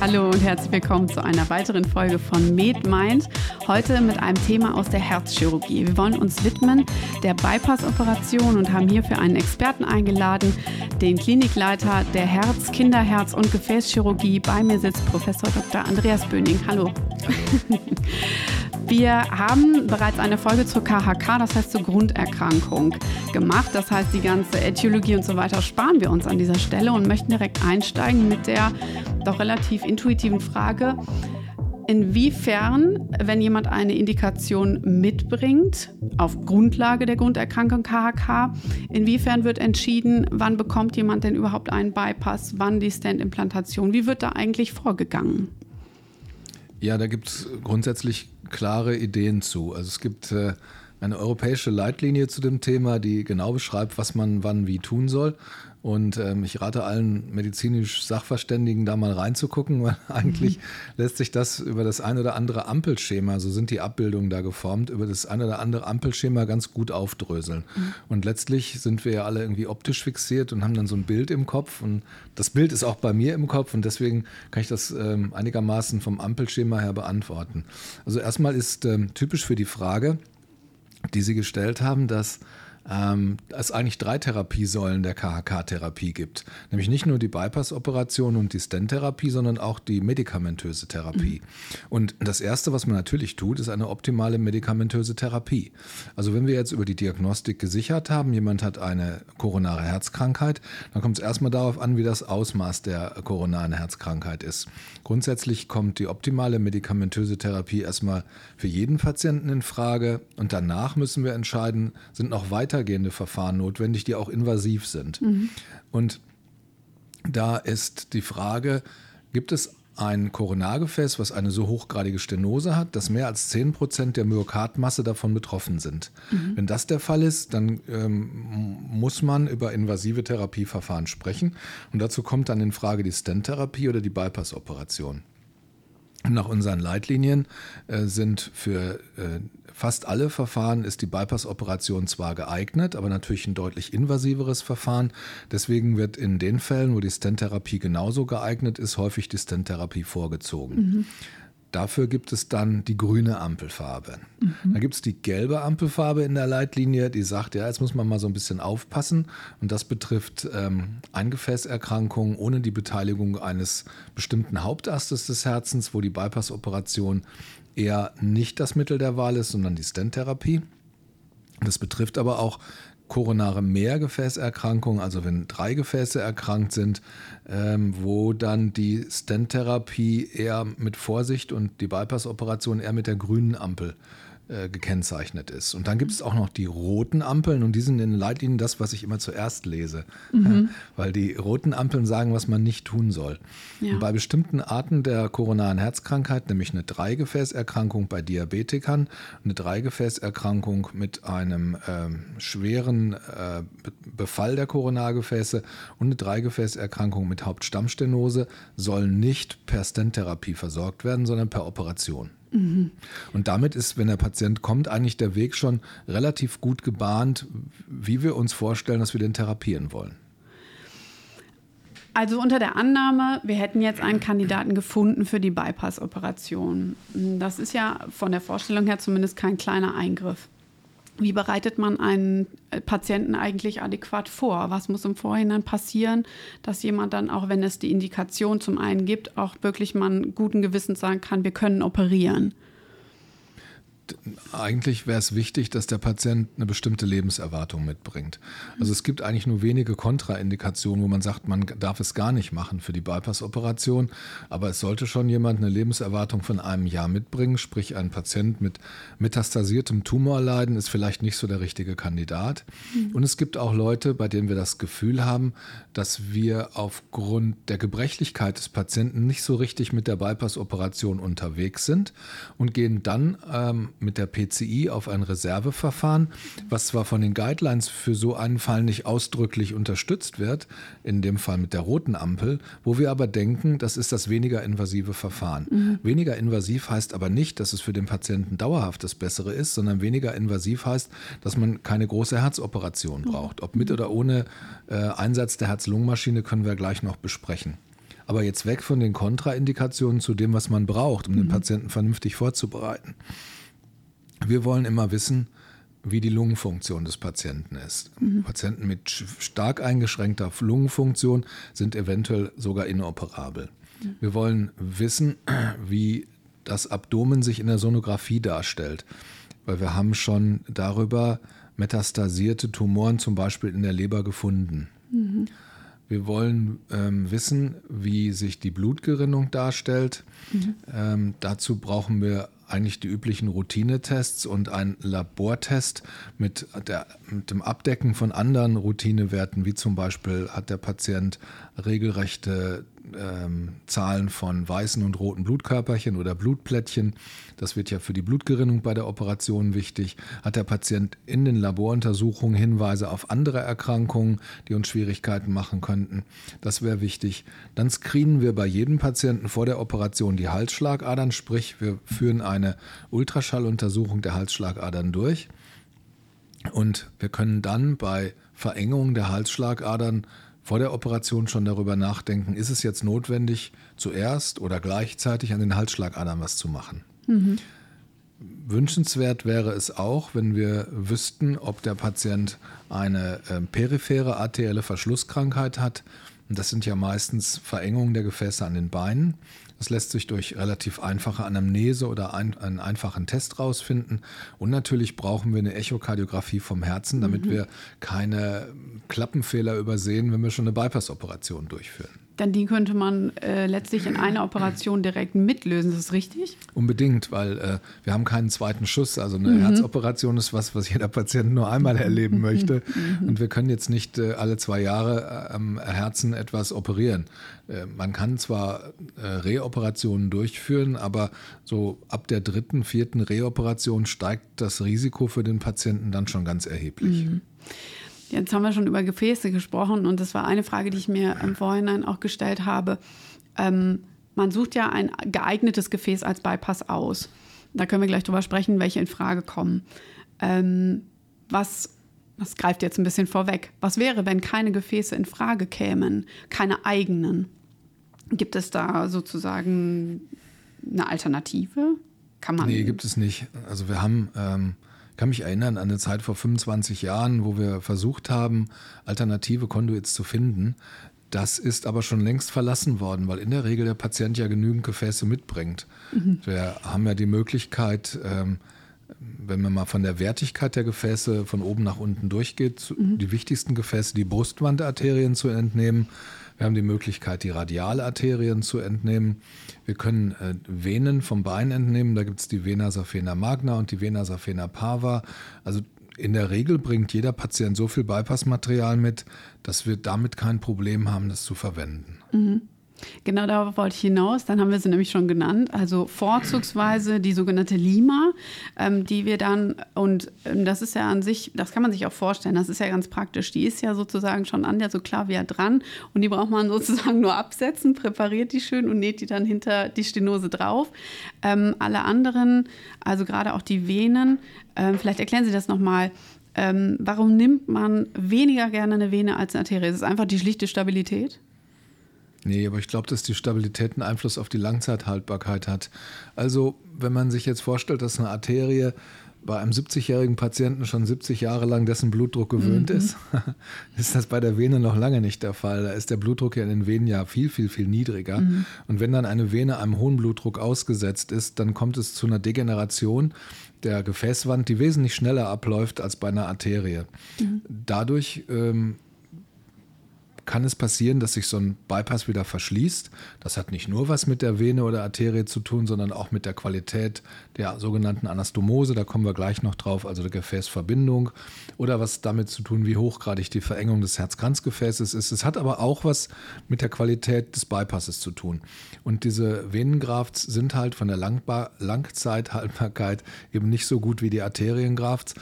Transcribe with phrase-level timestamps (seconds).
[0.00, 3.28] Hallo und herzlich willkommen zu einer weiteren Folge von MedMind.
[3.66, 5.86] Heute mit einem Thema aus der Herzchirurgie.
[5.86, 6.86] Wir wollen uns widmen
[7.22, 10.56] der Bypass-Operation und haben hierfür einen Experten eingeladen,
[11.02, 14.40] den Klinikleiter der Herz-, Kinderherz- und Gefäßchirurgie.
[14.40, 15.84] Bei mir sitzt Professor Dr.
[15.84, 16.58] Andreas Böning.
[16.66, 16.90] Hallo.
[18.86, 22.96] Wir haben bereits eine Folge zur KHK, das heißt zur Grunderkrankung,
[23.32, 23.70] gemacht.
[23.72, 27.06] Das heißt, die ganze Äthiologie und so weiter sparen wir uns an dieser Stelle und
[27.06, 28.72] möchten direkt einsteigen mit der
[29.24, 30.96] doch relativ intuitiven Frage,
[31.86, 38.52] inwiefern, wenn jemand eine Indikation mitbringt, auf Grundlage der Grunderkrankung KHK,
[38.90, 44.22] inwiefern wird entschieden, wann bekommt jemand denn überhaupt einen Bypass, wann die Stent-Implantation, wie wird
[44.22, 45.48] da eigentlich vorgegangen?
[46.80, 49.74] Ja, da gibt es grundsätzlich klare Ideen zu.
[49.74, 50.54] Also es gibt äh,
[51.00, 55.36] eine europäische Leitlinie zu dem Thema, die genau beschreibt, was man wann wie tun soll.
[55.82, 60.62] Und ähm, ich rate allen medizinisch Sachverständigen da mal reinzugucken, weil eigentlich mhm.
[60.98, 64.90] lässt sich das über das ein oder andere Ampelschema, so sind die Abbildungen da geformt,
[64.90, 67.64] über das ein oder andere Ampelschema ganz gut aufdröseln.
[67.74, 67.94] Mhm.
[68.10, 71.30] Und letztlich sind wir ja alle irgendwie optisch fixiert und haben dann so ein Bild
[71.30, 71.80] im Kopf.
[71.80, 72.02] Und
[72.34, 76.02] das Bild ist auch bei mir im Kopf und deswegen kann ich das ähm, einigermaßen
[76.02, 77.64] vom Ampelschema her beantworten.
[78.04, 80.18] Also erstmal ist ähm, typisch für die Frage,
[81.14, 82.40] die Sie gestellt haben, dass
[82.88, 86.44] ähm, es eigentlich drei Therapiesäulen der KHK-Therapie gibt.
[86.70, 91.40] Nämlich nicht nur die Bypass-Operation und die Stent-Therapie, sondern auch die medikamentöse Therapie.
[91.40, 91.76] Mhm.
[91.88, 95.72] Und das Erste, was man natürlich tut, ist eine optimale medikamentöse Therapie.
[96.16, 100.60] Also wenn wir jetzt über die Diagnostik gesichert haben, jemand hat eine koronare Herzkrankheit,
[100.92, 104.68] dann kommt es erstmal darauf an, wie das Ausmaß der koronaren Herzkrankheit ist.
[105.04, 108.24] Grundsätzlich kommt die optimale medikamentöse Therapie erstmal
[108.56, 113.58] für jeden Patienten in Frage und danach müssen wir entscheiden, sind noch weitere weitergehende Verfahren
[113.58, 115.20] notwendig, die auch invasiv sind.
[115.20, 115.50] Mhm.
[115.90, 116.20] Und
[117.28, 118.82] da ist die Frage,
[119.32, 124.16] gibt es ein Koronargefäß, was eine so hochgradige Stenose hat, dass mehr als 10 Prozent
[124.16, 126.10] der Myokardmasse davon betroffen sind.
[126.30, 126.56] Mhm.
[126.56, 131.54] Wenn das der Fall ist, dann ähm, muss man über invasive Therapieverfahren sprechen.
[131.92, 135.22] Und dazu kommt dann in Frage die Stent-Therapie oder die Bypass-Operation.
[136.28, 137.46] Nach unseren Leitlinien
[137.86, 139.40] äh, sind für äh,
[139.72, 145.12] fast alle Verfahren ist die Bypass-Operation zwar geeignet, aber natürlich ein deutlich invasiveres Verfahren.
[145.50, 150.76] Deswegen wird in den Fällen, wo die Stent-Therapie genauso geeignet ist, häufig die Stent-Therapie vorgezogen.
[150.76, 151.06] Mhm.
[151.72, 154.18] Dafür gibt es dann die grüne Ampelfarbe.
[154.40, 154.72] Mhm.
[154.72, 158.08] Dann gibt es die gelbe Ampelfarbe in der Leitlinie, die sagt, ja, jetzt muss man
[158.08, 159.26] mal so ein bisschen aufpassen.
[159.60, 166.10] Und das betrifft ähm, Eingefäßerkrankungen ohne die Beteiligung eines bestimmten Hauptastes des Herzens, wo die
[166.10, 167.22] Bypass-Operation
[167.76, 170.62] eher nicht das Mittel der Wahl ist, sondern die Stent-Therapie.
[171.60, 172.58] Das betrifft aber auch
[173.10, 177.02] koronare Mehrgefäßerkrankung, also wenn drei Gefäße erkrankt sind,
[177.48, 183.56] ähm, wo dann die Stent-Therapie eher mit Vorsicht und die Bypass-Operation eher mit der grünen
[183.56, 183.96] Ampel
[184.50, 185.74] äh, gekennzeichnet ist.
[185.74, 188.58] Und dann gibt es auch noch die roten Ampeln und die sind in den Leitlinien
[188.58, 190.04] das, was ich immer zuerst lese.
[190.32, 190.44] Mhm.
[190.44, 193.38] Ja, weil die roten Ampeln sagen, was man nicht tun soll.
[193.80, 193.96] Ja.
[193.98, 199.08] bei bestimmten Arten der koronaren Herzkrankheit, nämlich eine Dreigefäßerkrankung bei Diabetikern,
[199.44, 203.62] eine Dreigefäßerkrankung mit einem ähm, schweren äh,
[204.16, 205.62] Befall der Koronargefäße
[205.98, 212.30] und eine Dreigefäßerkrankung mit Hauptstammstenose, sollen nicht per Stent-Therapie versorgt werden, sondern per Operation.
[212.52, 212.90] Mhm.
[213.32, 217.46] Und damit ist, wenn der Patient kommt, eigentlich der Weg schon relativ gut gebahnt,
[217.86, 220.16] wie wir uns vorstellen, dass wir den therapieren wollen.
[222.12, 226.96] Also unter der Annahme, wir hätten jetzt einen Kandidaten gefunden für die Bypass-Operation.
[227.14, 230.48] Das ist ja von der Vorstellung her zumindest kein kleiner Eingriff.
[231.20, 234.70] Wie bereitet man einen äh, Patienten eigentlich adäquat vor?
[234.70, 236.24] Was muss im Vorhinein passieren,
[236.62, 240.62] dass jemand dann, auch wenn es die Indikation zum einen gibt, auch wirklich man guten
[240.62, 242.54] Gewissens sagen kann, wir können operieren?
[244.52, 248.40] Eigentlich wäre es wichtig, dass der Patient eine bestimmte Lebenserwartung mitbringt.
[248.78, 252.52] Also es gibt eigentlich nur wenige Kontraindikationen, wo man sagt, man darf es gar nicht
[252.52, 254.10] machen für die Bypass-Operation.
[254.48, 257.58] Aber es sollte schon jemand eine Lebenserwartung von einem Jahr mitbringen.
[257.58, 258.78] Sprich, ein Patient mit
[259.18, 262.64] metastasiertem Tumorleiden ist vielleicht nicht so der richtige Kandidat.
[262.94, 263.14] Mhm.
[263.14, 265.54] Und es gibt auch Leute, bei denen wir das Gefühl haben,
[265.92, 272.12] dass wir aufgrund der Gebrechlichkeit des Patienten nicht so richtig mit der Bypass-Operation unterwegs sind
[272.58, 276.28] und gehen dann ähm, mit der PCI auf ein Reserveverfahren,
[276.68, 280.66] was zwar von den Guidelines für so einen Fall nicht ausdrücklich unterstützt wird,
[281.04, 284.62] in dem Fall mit der roten Ampel, wo wir aber denken, das ist das weniger
[284.62, 285.66] invasive Verfahren.
[285.70, 285.98] Mhm.
[286.02, 290.00] Weniger invasiv heißt aber nicht, dass es für den Patienten dauerhaft das Bessere ist, sondern
[290.00, 291.10] weniger invasiv heißt,
[291.42, 293.62] dass man keine große Herzoperation braucht.
[293.62, 294.44] Ob mit oder ohne
[294.88, 297.74] äh, Einsatz der Herz-Lungen-Maschine können wir gleich noch besprechen.
[298.26, 301.38] Aber jetzt weg von den Kontraindikationen zu dem, was man braucht, um mhm.
[301.38, 303.16] den Patienten vernünftig vorzubereiten.
[304.46, 305.48] Wir wollen immer wissen,
[306.02, 308.10] wie die Lungenfunktion des Patienten ist.
[308.20, 308.42] Mhm.
[308.42, 311.44] Patienten mit stark eingeschränkter Lungenfunktion
[311.74, 313.68] sind eventuell sogar inoperabel.
[314.02, 314.16] Mhm.
[314.20, 315.36] Wir wollen wissen,
[315.86, 316.26] wie
[316.64, 319.04] das Abdomen sich in der Sonographie darstellt,
[319.66, 321.40] weil wir haben schon darüber
[321.76, 324.88] metastasierte Tumoren zum Beispiel in der Leber gefunden.
[325.10, 325.46] Mhm.
[326.08, 330.24] Wir wollen ähm, wissen, wie sich die Blutgerinnung darstellt.
[330.52, 330.74] Mhm.
[330.92, 336.02] Ähm, dazu brauchen wir eigentlich die üblichen Routinetests und ein Labortest
[336.38, 341.38] mit, der, mit dem Abdecken von anderen Routinewerten, wie zum Beispiel hat der Patient
[341.86, 342.84] regelrechte
[343.16, 347.14] ähm, Zahlen von weißen und roten Blutkörperchen oder Blutplättchen.
[347.56, 350.16] Das wird ja für die Blutgerinnung bei der Operation wichtig.
[350.42, 356.24] Hat der Patient in den Laboruntersuchungen Hinweise auf andere Erkrankungen, die uns Schwierigkeiten machen könnten?
[356.60, 357.44] Das wäre wichtig.
[357.74, 362.76] Dann screenen wir bei jedem Patienten vor der Operation die Halsschlagadern, sprich wir führen eine
[363.10, 365.48] Ultraschalluntersuchung der Halsschlagadern durch.
[366.72, 370.26] Und wir können dann bei Verengung der Halsschlagadern
[370.70, 375.74] vor der Operation schon darüber nachdenken, ist es jetzt notwendig, zuerst oder gleichzeitig an den
[375.74, 377.02] Halsschlagadern was zu machen.
[377.26, 377.58] Mhm.
[378.68, 382.56] Wünschenswert wäre es auch, wenn wir wüssten, ob der Patient
[382.88, 386.04] eine äh, periphere arterielle Verschlusskrankheit hat.
[386.48, 389.34] Und das sind ja meistens Verengungen der Gefäße an den Beinen.
[389.80, 394.20] Das lässt sich durch relativ einfache Anamnese oder ein, einen einfachen Test rausfinden.
[394.58, 397.50] Und natürlich brauchen wir eine Echokardiographie vom Herzen, damit mhm.
[397.50, 397.66] wir
[397.98, 398.68] keine
[399.08, 402.10] Klappenfehler übersehen, wenn wir schon eine Bypass-Operation durchführen.
[402.40, 406.56] Denn die könnte man äh, letztlich in einer Operation direkt mitlösen, ist das richtig?
[406.72, 409.18] Unbedingt, weil äh, wir haben keinen zweiten Schuss.
[409.18, 409.60] Also eine mhm.
[409.60, 412.82] Herzoperation ist was, was jeder Patient nur einmal erleben möchte.
[413.20, 413.28] Mhm.
[413.28, 417.26] Und wir können jetzt nicht äh, alle zwei Jahre äh, am Herzen etwas operieren.
[417.68, 421.32] Äh, man kann zwar äh, Reoperationen durchführen, aber
[421.66, 426.64] so ab der dritten, vierten Reoperation steigt das Risiko für den Patienten dann schon ganz
[426.64, 427.26] erheblich.
[427.26, 427.42] Mhm.
[428.30, 431.36] Jetzt haben wir schon über Gefäße gesprochen und das war eine Frage, die ich mir
[431.42, 432.98] im Vorhinein auch gestellt habe.
[433.58, 434.04] Ähm,
[434.34, 437.28] man sucht ja ein geeignetes Gefäß als Bypass aus.
[437.74, 439.82] Da können wir gleich drüber sprechen, welche in Frage kommen.
[440.40, 441.02] Ähm,
[441.48, 441.90] was,
[442.38, 443.72] das greift jetzt ein bisschen vorweg.
[443.80, 447.48] Was wäre, wenn keine Gefäße in Frage kämen, keine eigenen?
[448.30, 450.22] Gibt es da sozusagen
[450.88, 451.96] eine Alternative?
[452.40, 452.68] Kann man?
[452.68, 453.46] Nee, gibt es nicht.
[453.68, 454.74] Also wir haben ähm,
[455.20, 458.70] kann mich erinnern an eine Zeit vor 25 Jahren, wo wir versucht haben,
[459.04, 460.76] alternative Conduits zu finden.
[461.28, 464.82] Das ist aber schon längst verlassen worden, weil in der Regel der Patient ja genügend
[464.82, 465.86] Gefäße mitbringt.
[466.12, 466.40] Mhm.
[466.46, 468.60] Wir haben ja die Möglichkeit, ähm,
[469.18, 473.18] wenn man mal von der Wertigkeit der Gefäße von oben nach unten durchgeht, mhm.
[473.18, 476.08] die wichtigsten Gefäße, die Brustwandarterien zu entnehmen.
[476.60, 479.40] Wir haben die Möglichkeit, die Radialarterien zu entnehmen.
[479.86, 482.14] Wir können äh, Venen vom Bein entnehmen.
[482.14, 485.22] Da gibt es die Vena saphena magna und die Vena saphena parva.
[485.64, 485.80] Also
[486.18, 489.24] in der Regel bringt jeder Patient so viel Bypassmaterial mit,
[489.62, 492.18] dass wir damit kein Problem haben, das zu verwenden.
[492.30, 492.60] Mhm.
[493.24, 494.44] Genau darauf wollte ich hinaus.
[494.44, 495.72] Dann haben wir sie nämlich schon genannt.
[495.72, 498.32] Also vorzugsweise die sogenannte Lima,
[498.78, 502.06] ähm, die wir dann, und ähm, das ist ja an sich, das kann man sich
[502.06, 503.50] auch vorstellen, das ist ja ganz praktisch.
[503.50, 505.82] Die ist ja sozusagen schon an der Subclavia dran
[506.14, 509.88] und die braucht man sozusagen nur absetzen, präpariert die schön und näht die dann hinter
[509.88, 510.90] die Stenose drauf.
[511.42, 512.68] Ähm, alle anderen,
[513.04, 514.38] also gerade auch die Venen,
[514.76, 516.10] ähm, vielleicht erklären Sie das nochmal.
[516.54, 519.88] Ähm, warum nimmt man weniger gerne eine Vene als eine Arterie?
[519.88, 521.38] Ist es einfach die schlichte Stabilität?
[522.44, 525.90] Nee, aber ich glaube, dass die Stabilität einen Einfluss auf die Langzeithaltbarkeit hat.
[526.36, 528.92] Also, wenn man sich jetzt vorstellt, dass eine Arterie
[529.42, 532.96] bei einem 70-jährigen Patienten schon 70 Jahre lang dessen Blutdruck gewöhnt mhm.
[532.96, 533.16] ist,
[533.96, 535.82] ist das bei der Vene noch lange nicht der Fall.
[535.84, 538.40] Da ist der Blutdruck ja in den Venen ja viel, viel, viel niedriger.
[538.40, 538.66] Mhm.
[538.86, 542.38] Und wenn dann eine Vene einem hohen Blutdruck ausgesetzt ist, dann kommt es zu einer
[542.38, 543.32] Degeneration
[543.82, 547.04] der Gefäßwand, die wesentlich schneller abläuft als bei einer Arterie.
[547.40, 547.62] Mhm.
[547.68, 548.96] Dadurch ähm,
[550.50, 553.12] kann es passieren, dass sich so ein Bypass wieder verschließt.
[553.38, 556.44] Das hat nicht nur was mit der Vene oder Arterie zu tun, sondern auch mit
[556.44, 557.22] der Qualität
[557.56, 558.96] der sogenannten Anastomose.
[558.96, 561.30] Da kommen wir gleich noch drauf, also der Gefäßverbindung.
[561.76, 565.30] Oder was damit zu tun, wie hochgradig die Verengung des Herzkranzgefäßes ist.
[565.30, 566.28] Es hat aber auch was
[566.66, 568.60] mit der Qualität des Bypasses zu tun.
[569.04, 574.42] Und diese Venengrafts sind halt von der Langbar Langzeithaltbarkeit eben nicht so gut wie die
[574.42, 575.36] Arteriengrafts,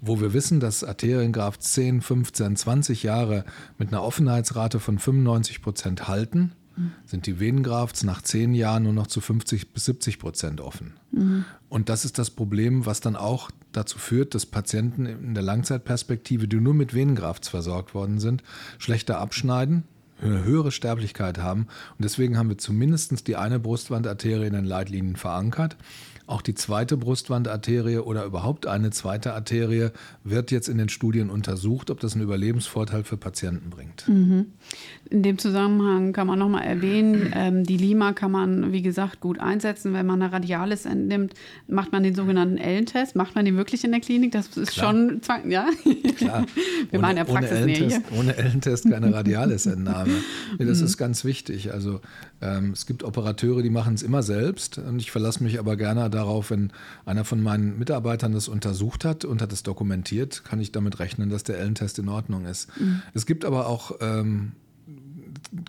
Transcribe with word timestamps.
wo 0.00 0.20
wir 0.20 0.32
wissen, 0.32 0.60
dass 0.60 0.84
Arteriengrafts 0.84 1.72
10, 1.72 2.02
15, 2.02 2.54
20 2.54 3.02
Jahre 3.02 3.44
mit 3.78 3.88
einer 3.88 4.04
offenen 4.04 4.27
Offenheitsrate 4.28 4.78
von 4.78 4.98
95 4.98 5.62
Prozent 5.62 6.06
halten, 6.06 6.52
mhm. 6.76 6.92
sind 7.06 7.26
die 7.26 7.40
Venengrafts 7.40 8.04
nach 8.04 8.20
zehn 8.20 8.52
Jahren 8.52 8.82
nur 8.82 8.92
noch 8.92 9.06
zu 9.06 9.22
50 9.22 9.72
bis 9.72 9.86
70 9.86 10.18
Prozent 10.18 10.60
offen. 10.60 10.94
Mhm. 11.12 11.46
Und 11.70 11.88
das 11.88 12.04
ist 12.04 12.18
das 12.18 12.28
Problem, 12.28 12.84
was 12.84 13.00
dann 13.00 13.16
auch 13.16 13.50
dazu 13.72 13.98
führt, 13.98 14.34
dass 14.34 14.44
Patienten 14.44 15.06
in 15.06 15.32
der 15.32 15.42
Langzeitperspektive, 15.42 16.46
die 16.46 16.60
nur 16.60 16.74
mit 16.74 16.92
Venengrafts 16.94 17.48
versorgt 17.48 17.94
worden 17.94 18.20
sind, 18.20 18.42
schlechter 18.76 19.18
abschneiden. 19.18 19.84
eine 20.20 20.44
höhere 20.44 20.72
Sterblichkeit 20.72 21.38
haben. 21.38 21.68
Und 21.96 22.04
deswegen 22.04 22.36
haben 22.36 22.48
wir 22.48 22.58
zumindest 22.58 23.28
die 23.28 23.36
eine 23.36 23.60
Brustwandarterie 23.60 24.48
in 24.48 24.52
den 24.52 24.64
Leitlinien 24.64 25.16
verankert. 25.16 25.76
Auch 26.28 26.42
die 26.42 26.54
zweite 26.54 26.98
Brustwandarterie 26.98 27.96
oder 27.96 28.26
überhaupt 28.26 28.66
eine 28.66 28.90
zweite 28.90 29.32
Arterie 29.32 29.88
wird 30.24 30.50
jetzt 30.50 30.68
in 30.68 30.76
den 30.76 30.90
Studien 30.90 31.30
untersucht, 31.30 31.90
ob 31.90 32.00
das 32.00 32.12
einen 32.12 32.22
Überlebensvorteil 32.22 33.02
für 33.02 33.16
Patienten 33.16 33.70
bringt. 33.70 34.06
Mhm. 34.06 34.52
In 35.08 35.22
dem 35.22 35.38
Zusammenhang 35.38 36.12
kann 36.12 36.26
man 36.26 36.38
nochmal 36.38 36.64
erwähnen, 36.64 37.32
ähm, 37.34 37.64
die 37.64 37.78
Lima 37.78 38.12
kann 38.12 38.30
man, 38.30 38.72
wie 38.72 38.82
gesagt, 38.82 39.20
gut 39.20 39.40
einsetzen. 39.40 39.94
Wenn 39.94 40.04
man 40.04 40.20
eine 40.20 40.30
Radialis 40.30 40.84
entnimmt, 40.84 41.32
macht 41.66 41.92
man 41.92 42.02
den 42.02 42.14
sogenannten 42.14 42.58
Ellentest. 42.58 43.16
Macht 43.16 43.34
man 43.34 43.46
den 43.46 43.56
wirklich 43.56 43.82
in 43.84 43.92
der 43.92 44.00
Klinik? 44.00 44.32
Das 44.32 44.54
ist 44.54 44.72
Klar. 44.72 44.92
schon 44.92 45.22
zwang, 45.22 45.50
ja? 45.50 45.66
Klar. 46.18 46.44
Wir 46.90 47.00
ohne, 47.00 47.24
machen 47.24 47.42
ja 47.42 47.64
hier. 47.64 48.02
Ohne 48.18 48.36
Ellentest 48.36 48.90
keine 48.90 49.14
Radialis-Entnahme. 49.14 50.12
nee, 50.58 50.64
das 50.66 50.80
mhm. 50.80 50.84
ist 50.84 50.98
ganz 50.98 51.24
wichtig. 51.24 51.72
Also 51.72 52.02
es 52.40 52.86
gibt 52.86 53.02
Operateure, 53.02 53.62
die 53.62 53.70
machen 53.70 53.94
es 53.94 54.02
immer 54.02 54.22
selbst. 54.22 54.78
Und 54.78 55.00
ich 55.00 55.10
verlasse 55.10 55.42
mich 55.42 55.58
aber 55.58 55.76
gerne 55.76 56.08
darauf, 56.08 56.50
wenn 56.50 56.72
einer 57.04 57.24
von 57.24 57.42
meinen 57.42 57.78
Mitarbeitern 57.78 58.32
das 58.32 58.46
untersucht 58.46 59.04
hat 59.04 59.24
und 59.24 59.42
hat 59.42 59.52
es 59.52 59.64
dokumentiert, 59.64 60.44
kann 60.44 60.60
ich 60.60 60.70
damit 60.70 61.00
rechnen, 61.00 61.30
dass 61.30 61.42
der 61.42 61.58
Ellentest 61.58 61.98
in 61.98 62.08
Ordnung 62.08 62.46
ist. 62.46 62.68
Mhm. 62.78 63.02
Es 63.12 63.26
gibt 63.26 63.44
aber 63.44 63.66
auch 63.66 63.96
ähm, 64.00 64.52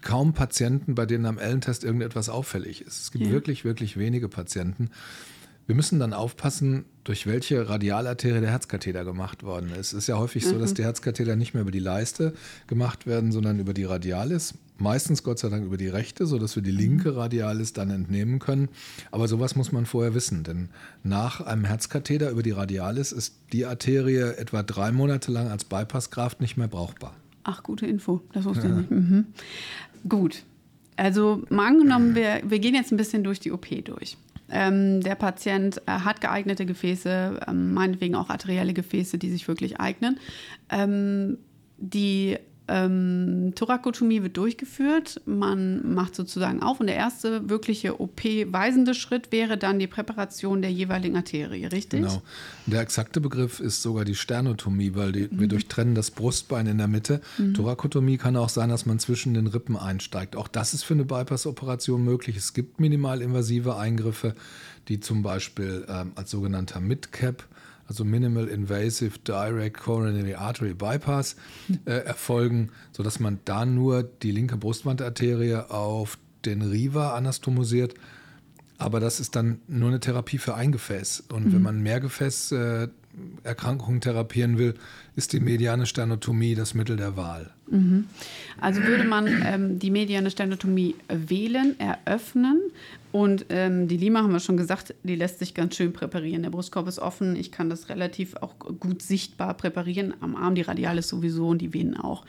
kaum 0.01 0.33
Patienten, 0.33 0.93
bei 0.93 1.05
denen 1.05 1.25
am 1.25 1.39
Ellentest 1.39 1.83
irgendetwas 1.83 2.29
auffällig 2.29 2.81
ist. 2.81 3.01
Es 3.01 3.11
gibt 3.11 3.25
ja. 3.25 3.31
wirklich, 3.31 3.65
wirklich 3.65 3.97
wenige 3.97 4.29
Patienten. 4.29 4.89
Wir 5.65 5.75
müssen 5.75 5.99
dann 5.99 6.13
aufpassen, 6.13 6.85
durch 7.03 7.27
welche 7.27 7.69
Radialarterie 7.69 8.41
der 8.41 8.49
Herzkatheter 8.51 9.05
gemacht 9.05 9.43
worden 9.43 9.71
ist. 9.71 9.93
Es 9.93 9.93
ist 9.93 10.07
ja 10.07 10.17
häufig 10.17 10.45
mhm. 10.45 10.49
so, 10.49 10.59
dass 10.59 10.71
mhm. 10.71 10.75
die 10.75 10.83
Herzkatheter 10.83 11.35
nicht 11.35 11.53
mehr 11.53 11.61
über 11.61 11.71
die 11.71 11.79
Leiste 11.79 12.33
gemacht 12.67 13.07
werden, 13.07 13.31
sondern 13.31 13.59
über 13.59 13.73
die 13.73 13.83
Radialis. 13.83 14.53
Meistens 14.79 15.24
Gott 15.24 15.39
sei 15.39 15.50
Dank 15.50 15.65
über 15.65 15.77
die 15.77 15.88
rechte, 15.88 16.25
sodass 16.25 16.55
wir 16.55 16.63
die 16.63 16.71
linke 16.71 17.15
Radialis 17.15 17.74
dann 17.74 17.89
entnehmen 17.89 18.39
können. 18.39 18.69
Aber 19.12 19.27
sowas 19.27 19.55
muss 19.55 19.71
man 19.71 19.86
vorher 19.86 20.13
wissen, 20.13 20.43
denn 20.43 20.69
nach 21.03 21.41
einem 21.41 21.65
Herzkatheter 21.65 22.29
über 22.31 22.43
die 22.43 22.51
Radialis 22.51 23.12
ist 23.12 23.36
die 23.51 23.65
Arterie 23.65 24.38
etwa 24.38 24.63
drei 24.63 24.91
Monate 24.91 25.31
lang 25.31 25.50
als 25.50 25.65
Bypasskraft 25.65 26.41
nicht 26.41 26.57
mehr 26.57 26.67
brauchbar. 26.67 27.13
Ach, 27.43 27.63
gute 27.63 27.86
Info. 27.86 28.21
Das 28.31 28.45
wusste 28.45 28.67
ja. 28.67 28.69
ich 28.71 28.89
nicht. 28.89 28.91
Mhm. 28.91 29.25
Gut. 30.07 30.43
Also 30.95 31.43
mal 31.50 31.67
angenommen, 31.67 32.15
wir, 32.15 32.41
wir 32.45 32.59
gehen 32.59 32.75
jetzt 32.75 32.91
ein 32.91 32.98
bisschen 32.98 33.24
durch 33.24 33.39
die 33.39 33.51
OP 33.51 33.67
durch. 33.86 34.17
Ähm, 34.51 35.01
der 35.01 35.15
Patient 35.15 35.81
äh, 35.86 35.91
hat 35.91 36.21
geeignete 36.21 36.65
Gefäße, 36.65 37.39
ähm, 37.48 37.74
meinetwegen 37.74 38.15
auch 38.15 38.29
arterielle 38.29 38.74
Gefäße, 38.74 39.17
die 39.17 39.29
sich 39.29 39.48
wirklich 39.48 39.79
eignen. 39.79 40.19
Ähm, 40.69 41.38
die 41.77 42.38
ähm, 42.69 43.53
Thorakotomie 43.55 44.21
wird 44.21 44.38
durchgeführt. 44.38 45.21
Man 45.25 45.93
macht 45.93 46.15
sozusagen 46.15 46.61
auf 46.61 46.79
und 46.79 46.88
der 46.88 46.95
erste 46.95 47.49
wirkliche 47.49 47.99
OP-weisende 47.99 48.93
Schritt 48.93 49.31
wäre 49.31 49.57
dann 49.57 49.79
die 49.79 49.88
Präparation 49.88 50.61
der 50.61 50.71
jeweiligen 50.71 51.15
Arterie, 51.15 51.65
richtig? 51.65 52.01
Genau. 52.01 52.21
Der 52.67 52.81
exakte 52.81 53.19
Begriff 53.19 53.59
ist 53.59 53.81
sogar 53.81 54.05
die 54.05 54.15
Sternotomie, 54.15 54.93
weil 54.93 55.11
die, 55.11 55.23
mhm. 55.23 55.39
wir 55.39 55.47
durchtrennen 55.47 55.95
das 55.95 56.11
Brustbein 56.11 56.67
in 56.67 56.77
der 56.77 56.88
Mitte. 56.88 57.21
Mhm. 57.38 57.55
Thorakotomie 57.55 58.17
kann 58.17 58.35
auch 58.35 58.49
sein, 58.49 58.69
dass 58.69 58.85
man 58.85 58.99
zwischen 58.99 59.33
den 59.33 59.47
Rippen 59.47 59.75
einsteigt. 59.75 60.35
Auch 60.35 60.47
das 60.47 60.73
ist 60.73 60.83
für 60.83 60.93
eine 60.93 61.05
Bypass-Operation 61.05 62.03
möglich. 62.03 62.38
Es 62.38 62.53
gibt 62.53 62.79
minimalinvasive 62.79 63.75
Eingriffe, 63.77 64.35
die 64.88 64.99
zum 64.99 65.23
Beispiel 65.23 65.85
ähm, 65.89 66.11
als 66.15 66.31
sogenannter 66.31 66.79
Midcap 66.79 67.43
also 67.89 68.05
Minimal 68.05 68.48
Invasive 68.48 69.19
Direct 69.27 69.77
Coronary 69.77 70.36
Artery 70.36 70.75
Bypass, 70.75 71.36
äh, 71.86 71.91
erfolgen, 71.91 72.69
sodass 72.91 73.19
man 73.19 73.39
da 73.46 73.65
nur 73.65 74.03
die 74.03 74.31
linke 74.31 74.58
Brustwandarterie 74.58 75.55
auf 75.69 76.17
den 76.46 76.62
Riva 76.62 77.15
anastomosiert. 77.15 77.96
Aber 78.77 79.00
das 79.01 79.19
ist 79.19 79.36
dann 79.36 79.60
nur 79.67 79.89
eine 79.89 80.00
Therapie 80.00 80.38
für 80.38 80.55
ein 80.55 80.72
Gefäß. 80.72 81.25
Und 81.34 81.48
mhm. 81.48 81.53
wenn 81.53 81.62
man 81.63 81.81
mehr 81.81 82.00
Gefäß 82.00 82.51
äh, 82.53 82.88
therapieren 83.43 84.58
will, 84.58 84.75
ist 85.15 85.34
die 85.34 85.39
mediane 85.39 85.86
Sternotomie 85.86 86.55
das 86.55 86.75
Mittel 86.75 86.96
der 86.96 87.17
Wahl. 87.17 87.51
Mhm. 87.69 88.05
Also 88.59 88.81
würde 88.83 89.03
man 89.03 89.27
ähm, 89.45 89.79
die 89.79 89.91
mediane 89.91 90.31
Sternotomie 90.31 90.95
wählen, 91.07 91.75
eröffnen 91.79 92.59
und 93.11 93.45
ähm, 93.49 93.88
die 93.88 93.97
Lima 93.97 94.21
haben 94.21 94.31
wir 94.31 94.39
schon 94.39 94.57
gesagt, 94.57 94.93
die 95.03 95.15
lässt 95.15 95.39
sich 95.39 95.53
ganz 95.53 95.75
schön 95.75 95.93
präparieren. 95.93 96.43
Der 96.43 96.49
Brustkorb 96.49 96.88
ist 96.88 96.99
offen, 96.99 97.35
ich 97.35 97.51
kann 97.51 97.69
das 97.69 97.89
relativ 97.89 98.35
auch 98.38 98.57
gut 98.59 99.01
sichtbar 99.01 99.53
präparieren. 99.55 100.13
Am 100.19 100.35
Arm 100.35 100.55
die 100.55 100.61
Radialis 100.61 101.09
sowieso 101.09 101.49
und 101.49 101.59
die 101.59 101.73
Venen 101.73 101.97
auch. 101.97 102.25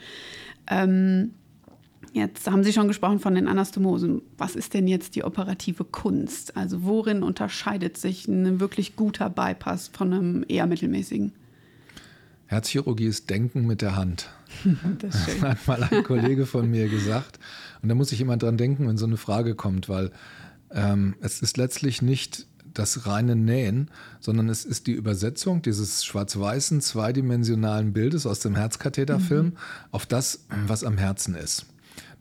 Ähm, 0.67 1.31
Jetzt 2.13 2.51
haben 2.51 2.63
Sie 2.63 2.73
schon 2.73 2.89
gesprochen 2.89 3.19
von 3.19 3.35
den 3.35 3.47
Anastomosen. 3.47 4.21
Was 4.37 4.57
ist 4.57 4.73
denn 4.73 4.87
jetzt 4.87 5.15
die 5.15 5.23
operative 5.23 5.85
Kunst? 5.85 6.57
Also 6.57 6.83
worin 6.83 7.23
unterscheidet 7.23 7.95
sich 7.95 8.27
ein 8.27 8.59
wirklich 8.59 8.97
guter 8.97 9.29
Bypass 9.29 9.87
von 9.87 10.11
einem 10.11 10.45
eher 10.47 10.67
mittelmäßigen? 10.67 11.31
Herzchirurgie 12.47 13.05
ist 13.05 13.29
Denken 13.29 13.65
mit 13.65 13.81
der 13.81 13.95
Hand. 13.95 14.29
Das 14.99 15.27
hat 15.41 15.67
mal 15.67 15.83
ein 15.83 16.03
Kollege 16.03 16.45
von 16.45 16.69
mir 16.69 16.87
gesagt. 16.87 17.39
Und 17.81 17.89
da 17.89 17.95
muss 17.95 18.11
ich 18.11 18.21
immer 18.21 18.37
dran 18.37 18.57
denken, 18.57 18.87
wenn 18.87 18.97
so 18.97 19.05
eine 19.05 19.17
Frage 19.17 19.55
kommt, 19.55 19.89
weil 19.89 20.11
ähm, 20.71 21.15
es 21.21 21.41
ist 21.41 21.57
letztlich 21.57 22.01
nicht 22.01 22.45
das 22.73 23.05
reine 23.05 23.35
Nähen, 23.35 23.91
sondern 24.19 24.49
es 24.49 24.63
ist 24.63 24.87
die 24.87 24.93
Übersetzung 24.93 25.61
dieses 25.61 26.05
schwarz-weißen 26.05 26.81
zweidimensionalen 26.81 27.93
Bildes 27.93 28.25
aus 28.25 28.39
dem 28.39 28.55
Herzkatheterfilm 28.55 29.47
mhm. 29.47 29.57
auf 29.91 30.05
das, 30.05 30.45
was 30.67 30.83
am 30.83 30.97
Herzen 30.97 31.35
ist. 31.35 31.65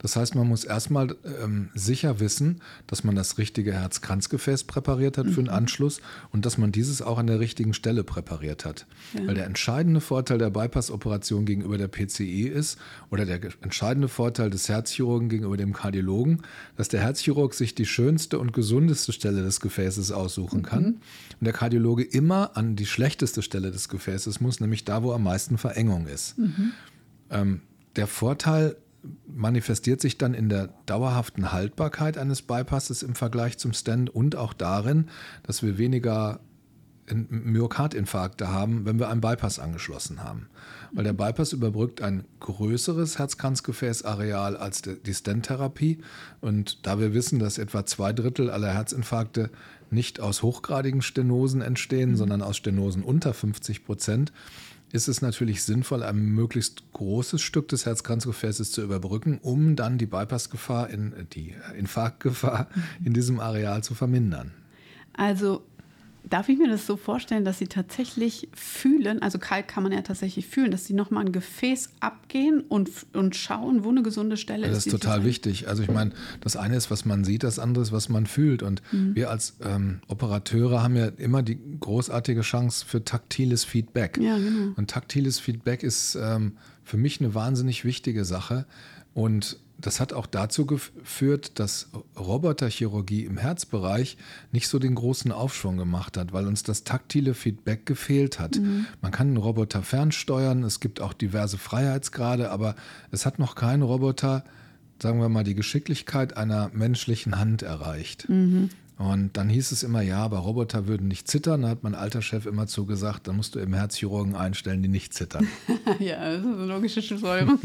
Das 0.01 0.17
heißt, 0.17 0.35
man 0.35 0.49
muss 0.49 0.65
erstmal 0.65 1.15
ähm, 1.43 1.69
sicher 1.75 2.21
wissen, 2.21 2.63
dass 2.87 3.05
man 3.05 3.15
das 3.15 3.37
richtige 3.37 3.75
Herzkranzgefäß 3.75 4.65
präpariert 4.65 5.19
hat 5.19 5.27
mhm. 5.27 5.33
für 5.33 5.43
den 5.43 5.51
Anschluss 5.51 6.01
und 6.33 6.47
dass 6.47 6.57
man 6.57 6.73
dieses 6.73 7.03
auch 7.03 7.19
an 7.19 7.27
der 7.27 7.39
richtigen 7.39 7.75
Stelle 7.75 8.03
präpariert 8.03 8.65
hat. 8.65 8.87
Ja. 9.13 9.27
Weil 9.27 9.35
der 9.35 9.45
entscheidende 9.45 10.01
Vorteil 10.01 10.39
der 10.39 10.49
Bypass-Operation 10.51 11.45
gegenüber 11.45 11.77
der 11.77 11.89
PCI 11.89 12.49
ist 12.49 12.79
oder 13.11 13.27
der 13.27 13.41
entscheidende 13.61 14.09
Vorteil 14.09 14.49
des 14.49 14.69
Herzchirurgen 14.71 15.29
gegenüber 15.29 15.59
dem 15.59 15.75
Kardiologen, 15.75 16.43
dass 16.77 16.89
der 16.89 17.01
Herzchirurg 17.01 17.53
sich 17.53 17.75
die 17.75 17.87
schönste 17.87 18.39
und 18.39 18.55
gesundeste 18.55 19.13
Stelle 19.13 19.43
des 19.43 19.61
Gefäßes 19.61 20.13
aussuchen 20.13 20.63
kann 20.63 20.83
mhm. 20.83 21.01
und 21.41 21.45
der 21.45 21.53
Kardiologe 21.53 22.05
immer 22.05 22.57
an 22.57 22.75
die 22.75 22.87
schlechteste 22.87 23.43
Stelle 23.43 23.71
des 23.71 23.91
Gefäßes 23.91 24.41
muss, 24.41 24.61
nämlich 24.61 24.87
da, 24.87 25.03
wo 25.03 25.13
am 25.13 25.25
meisten 25.25 25.59
Verengung 25.59 26.07
ist. 26.07 26.39
Mhm. 26.39 26.73
Ähm, 27.31 27.61
der 27.97 28.07
Vorteil 28.07 28.77
manifestiert 29.27 30.01
sich 30.01 30.19
dann 30.19 30.35
in 30.35 30.49
der 30.49 30.69
dauerhaften 30.87 31.53
Haltbarkeit 31.53 32.19
eines 32.19 32.43
Bypasses 32.43 33.03
im 33.03 33.15
Vergleich 33.15 33.59
zum 33.59 33.73
Stand 33.73 34.11
und 34.11 34.37
auch 34.37 34.53
darin, 34.53 35.09
dass 35.43 35.63
wir 35.63 35.79
weniger 35.79 36.41
Myokardinfarkte 37.15 38.49
haben, 38.49 38.85
wenn 38.85 38.99
wir 38.99 39.09
einen 39.09 39.21
Bypass 39.21 39.59
angeschlossen 39.59 40.23
haben. 40.23 40.49
Weil 40.93 41.05
der 41.05 41.13
Bypass 41.13 41.53
überbrückt 41.53 42.03
ein 42.03 42.25
größeres 42.41 43.19
Herzkranzgefäßareal 43.19 44.57
als 44.57 44.83
die 44.83 45.15
Stent-Therapie. 45.15 45.99
Und 46.41 46.87
da 46.87 46.99
wir 46.99 47.15
wissen, 47.15 47.39
dass 47.39 47.59
etwa 47.59 47.87
zwei 47.87 48.13
Drittel 48.13 48.51
aller 48.51 48.73
Herzinfarkte 48.73 49.51
nicht 49.91 50.21
aus 50.21 50.43
hochgradigen 50.43 51.03
Stenosen 51.03 51.63
entstehen, 51.63 52.11
mhm. 52.11 52.17
sondern 52.17 52.43
aus 52.43 52.57
Stenosen 52.57 53.03
unter 53.03 53.35
50 53.35 53.85
Prozent, 53.85 54.33
ist 54.93 55.09
es 55.09 55.23
natürlich 55.23 55.63
sinnvoll, 55.63 56.03
ein 56.03 56.17
möglichst 56.17 56.83
großes 56.93 57.41
Stück 57.41 57.69
des 57.69 57.87
Herzkranzgefäßes 57.87 58.73
zu 58.73 58.83
überbrücken, 58.83 59.39
um 59.43 59.77
dann 59.77 59.99
die 59.99 60.07
Bypassgefahr, 60.07 60.91
in, 60.91 61.27
die 61.33 61.55
Infarktgefahr 61.77 62.69
in 63.05 63.15
diesem 63.15 63.41
Areal 63.41 63.83
zu 63.83 63.95
vermindern. 63.95 64.53
Also 65.13 65.63
Darf 66.29 66.49
ich 66.49 66.59
mir 66.59 66.69
das 66.69 66.87
so 66.87 66.97
vorstellen, 66.97 67.45
dass 67.45 67.59
sie 67.59 67.67
tatsächlich 67.67 68.49
fühlen, 68.53 69.23
also 69.23 69.39
kalt 69.39 69.69
kann 69.69 69.83
man 69.83 69.93
ja 69.93 70.03
tatsächlich 70.03 70.47
fühlen, 70.47 70.71
dass 70.71 70.85
sie 70.85 70.93
nochmal 70.93 71.25
ein 71.27 71.33
Gefäß 71.33 71.91
abgehen 72.01 72.61
und, 72.61 72.91
und 73.15 73.35
schauen, 73.37 73.85
wo 73.85 73.89
eine 73.89 74.03
gesunde 74.03 74.37
Stelle 74.37 74.67
ist? 74.67 74.77
Das 74.77 74.87
ist 74.87 74.93
total 74.93 75.25
wichtig. 75.25 75.69
Also 75.69 75.83
ich 75.83 75.91
meine, 75.91 76.13
das 76.41 76.57
eine 76.57 76.77
ist, 76.77 76.91
was 76.91 77.05
man 77.05 77.25
sieht, 77.25 77.43
das 77.43 77.59
andere 77.59 77.83
ist, 77.83 77.93
was 77.93 78.09
man 78.09 78.27
fühlt. 78.27 78.63
Und 78.63 78.83
mhm. 78.93 79.15
wir 79.15 79.31
als 79.31 79.57
ähm, 79.63 80.01
Operateure 80.09 80.83
haben 80.83 80.97
ja 80.97 81.07
immer 81.07 81.43
die 81.43 81.59
großartige 81.81 82.43
Chance 82.43 82.85
für 82.87 83.05
taktiles 83.05 83.65
Feedback. 83.65 84.19
Ja, 84.19 84.37
genau. 84.37 84.75
Und 84.77 84.91
taktiles 84.91 85.41
Feedback 85.41 85.83
ist 85.83 86.17
ähm, 86.21 86.57
für 86.85 86.97
mich 86.97 87.21
eine 87.21 87.35
wahnsinnig 87.35 87.85
wichtige 87.85 88.25
Sache. 88.25 88.67
Und 89.15 89.59
das 89.81 90.01
hat 90.01 90.13
auch 90.13 90.27
dazu 90.27 90.67
geführt, 90.67 91.59
dass 91.59 91.89
Roboterchirurgie 92.19 93.25
im 93.25 93.39
Herzbereich 93.39 94.17
nicht 94.53 94.69
so 94.69 94.79
den 94.79 94.95
großen 94.95 95.33
Aufschwung 95.33 95.77
gemacht 95.77 96.17
hat, 96.17 96.33
weil 96.33 96.47
uns 96.47 96.63
das 96.63 96.85
taktile 96.85 97.35
Feedback 97.35 97.87
gefehlt 97.87 98.39
hat. 98.39 98.57
Mhm. 98.57 98.87
Man 99.01 99.13
kann 99.13 99.29
einen 99.29 99.37
Roboter 99.37 99.83
fernsteuern, 99.83 100.63
es 100.63 100.81
gibt 100.81 101.01
auch 101.01 101.13
diverse 101.13 101.59
Freiheitsgrade, 101.59 102.51
aber 102.51 102.75
es 103.11 103.27
hat 103.27 103.39
noch 103.39 103.55
kein 103.55 103.83
Roboter, 103.83 104.45
sagen 105.01 105.21
wir 105.21 105.29
mal, 105.29 105.45
die 105.45 105.55
Geschicklichkeit 105.55 106.37
einer 106.37 106.71
menschlichen 106.73 107.39
Hand 107.39 107.63
erreicht. 107.63 108.29
Mhm. 108.29 108.71
Und 109.01 109.39
dann 109.39 109.49
hieß 109.49 109.73
es 109.73 109.83
immer, 109.83 110.03
ja, 110.03 110.19
aber 110.19 110.41
Roboter 110.41 110.87
würden 110.87 111.09
nicht 111.09 111.27
zittern. 111.27 111.63
Da 111.63 111.71
hat 111.71 111.83
mein 111.83 111.95
alter 111.95 112.21
Chef 112.21 112.45
immer 112.45 112.67
zugesagt, 112.67 113.29
dann 113.29 113.37
musst 113.37 113.55
du 113.55 113.59
eben 113.59 113.73
Herzchirurgen 113.73 114.37
einstellen, 114.37 114.83
die 114.83 114.91
nicht 114.91 115.15
zittern. 115.15 115.49
ja, 115.99 116.33
das 116.33 116.41
ist 116.41 116.47
eine 116.47 116.67
logische 116.67 117.01
Schlussfolgerung. 117.01 117.59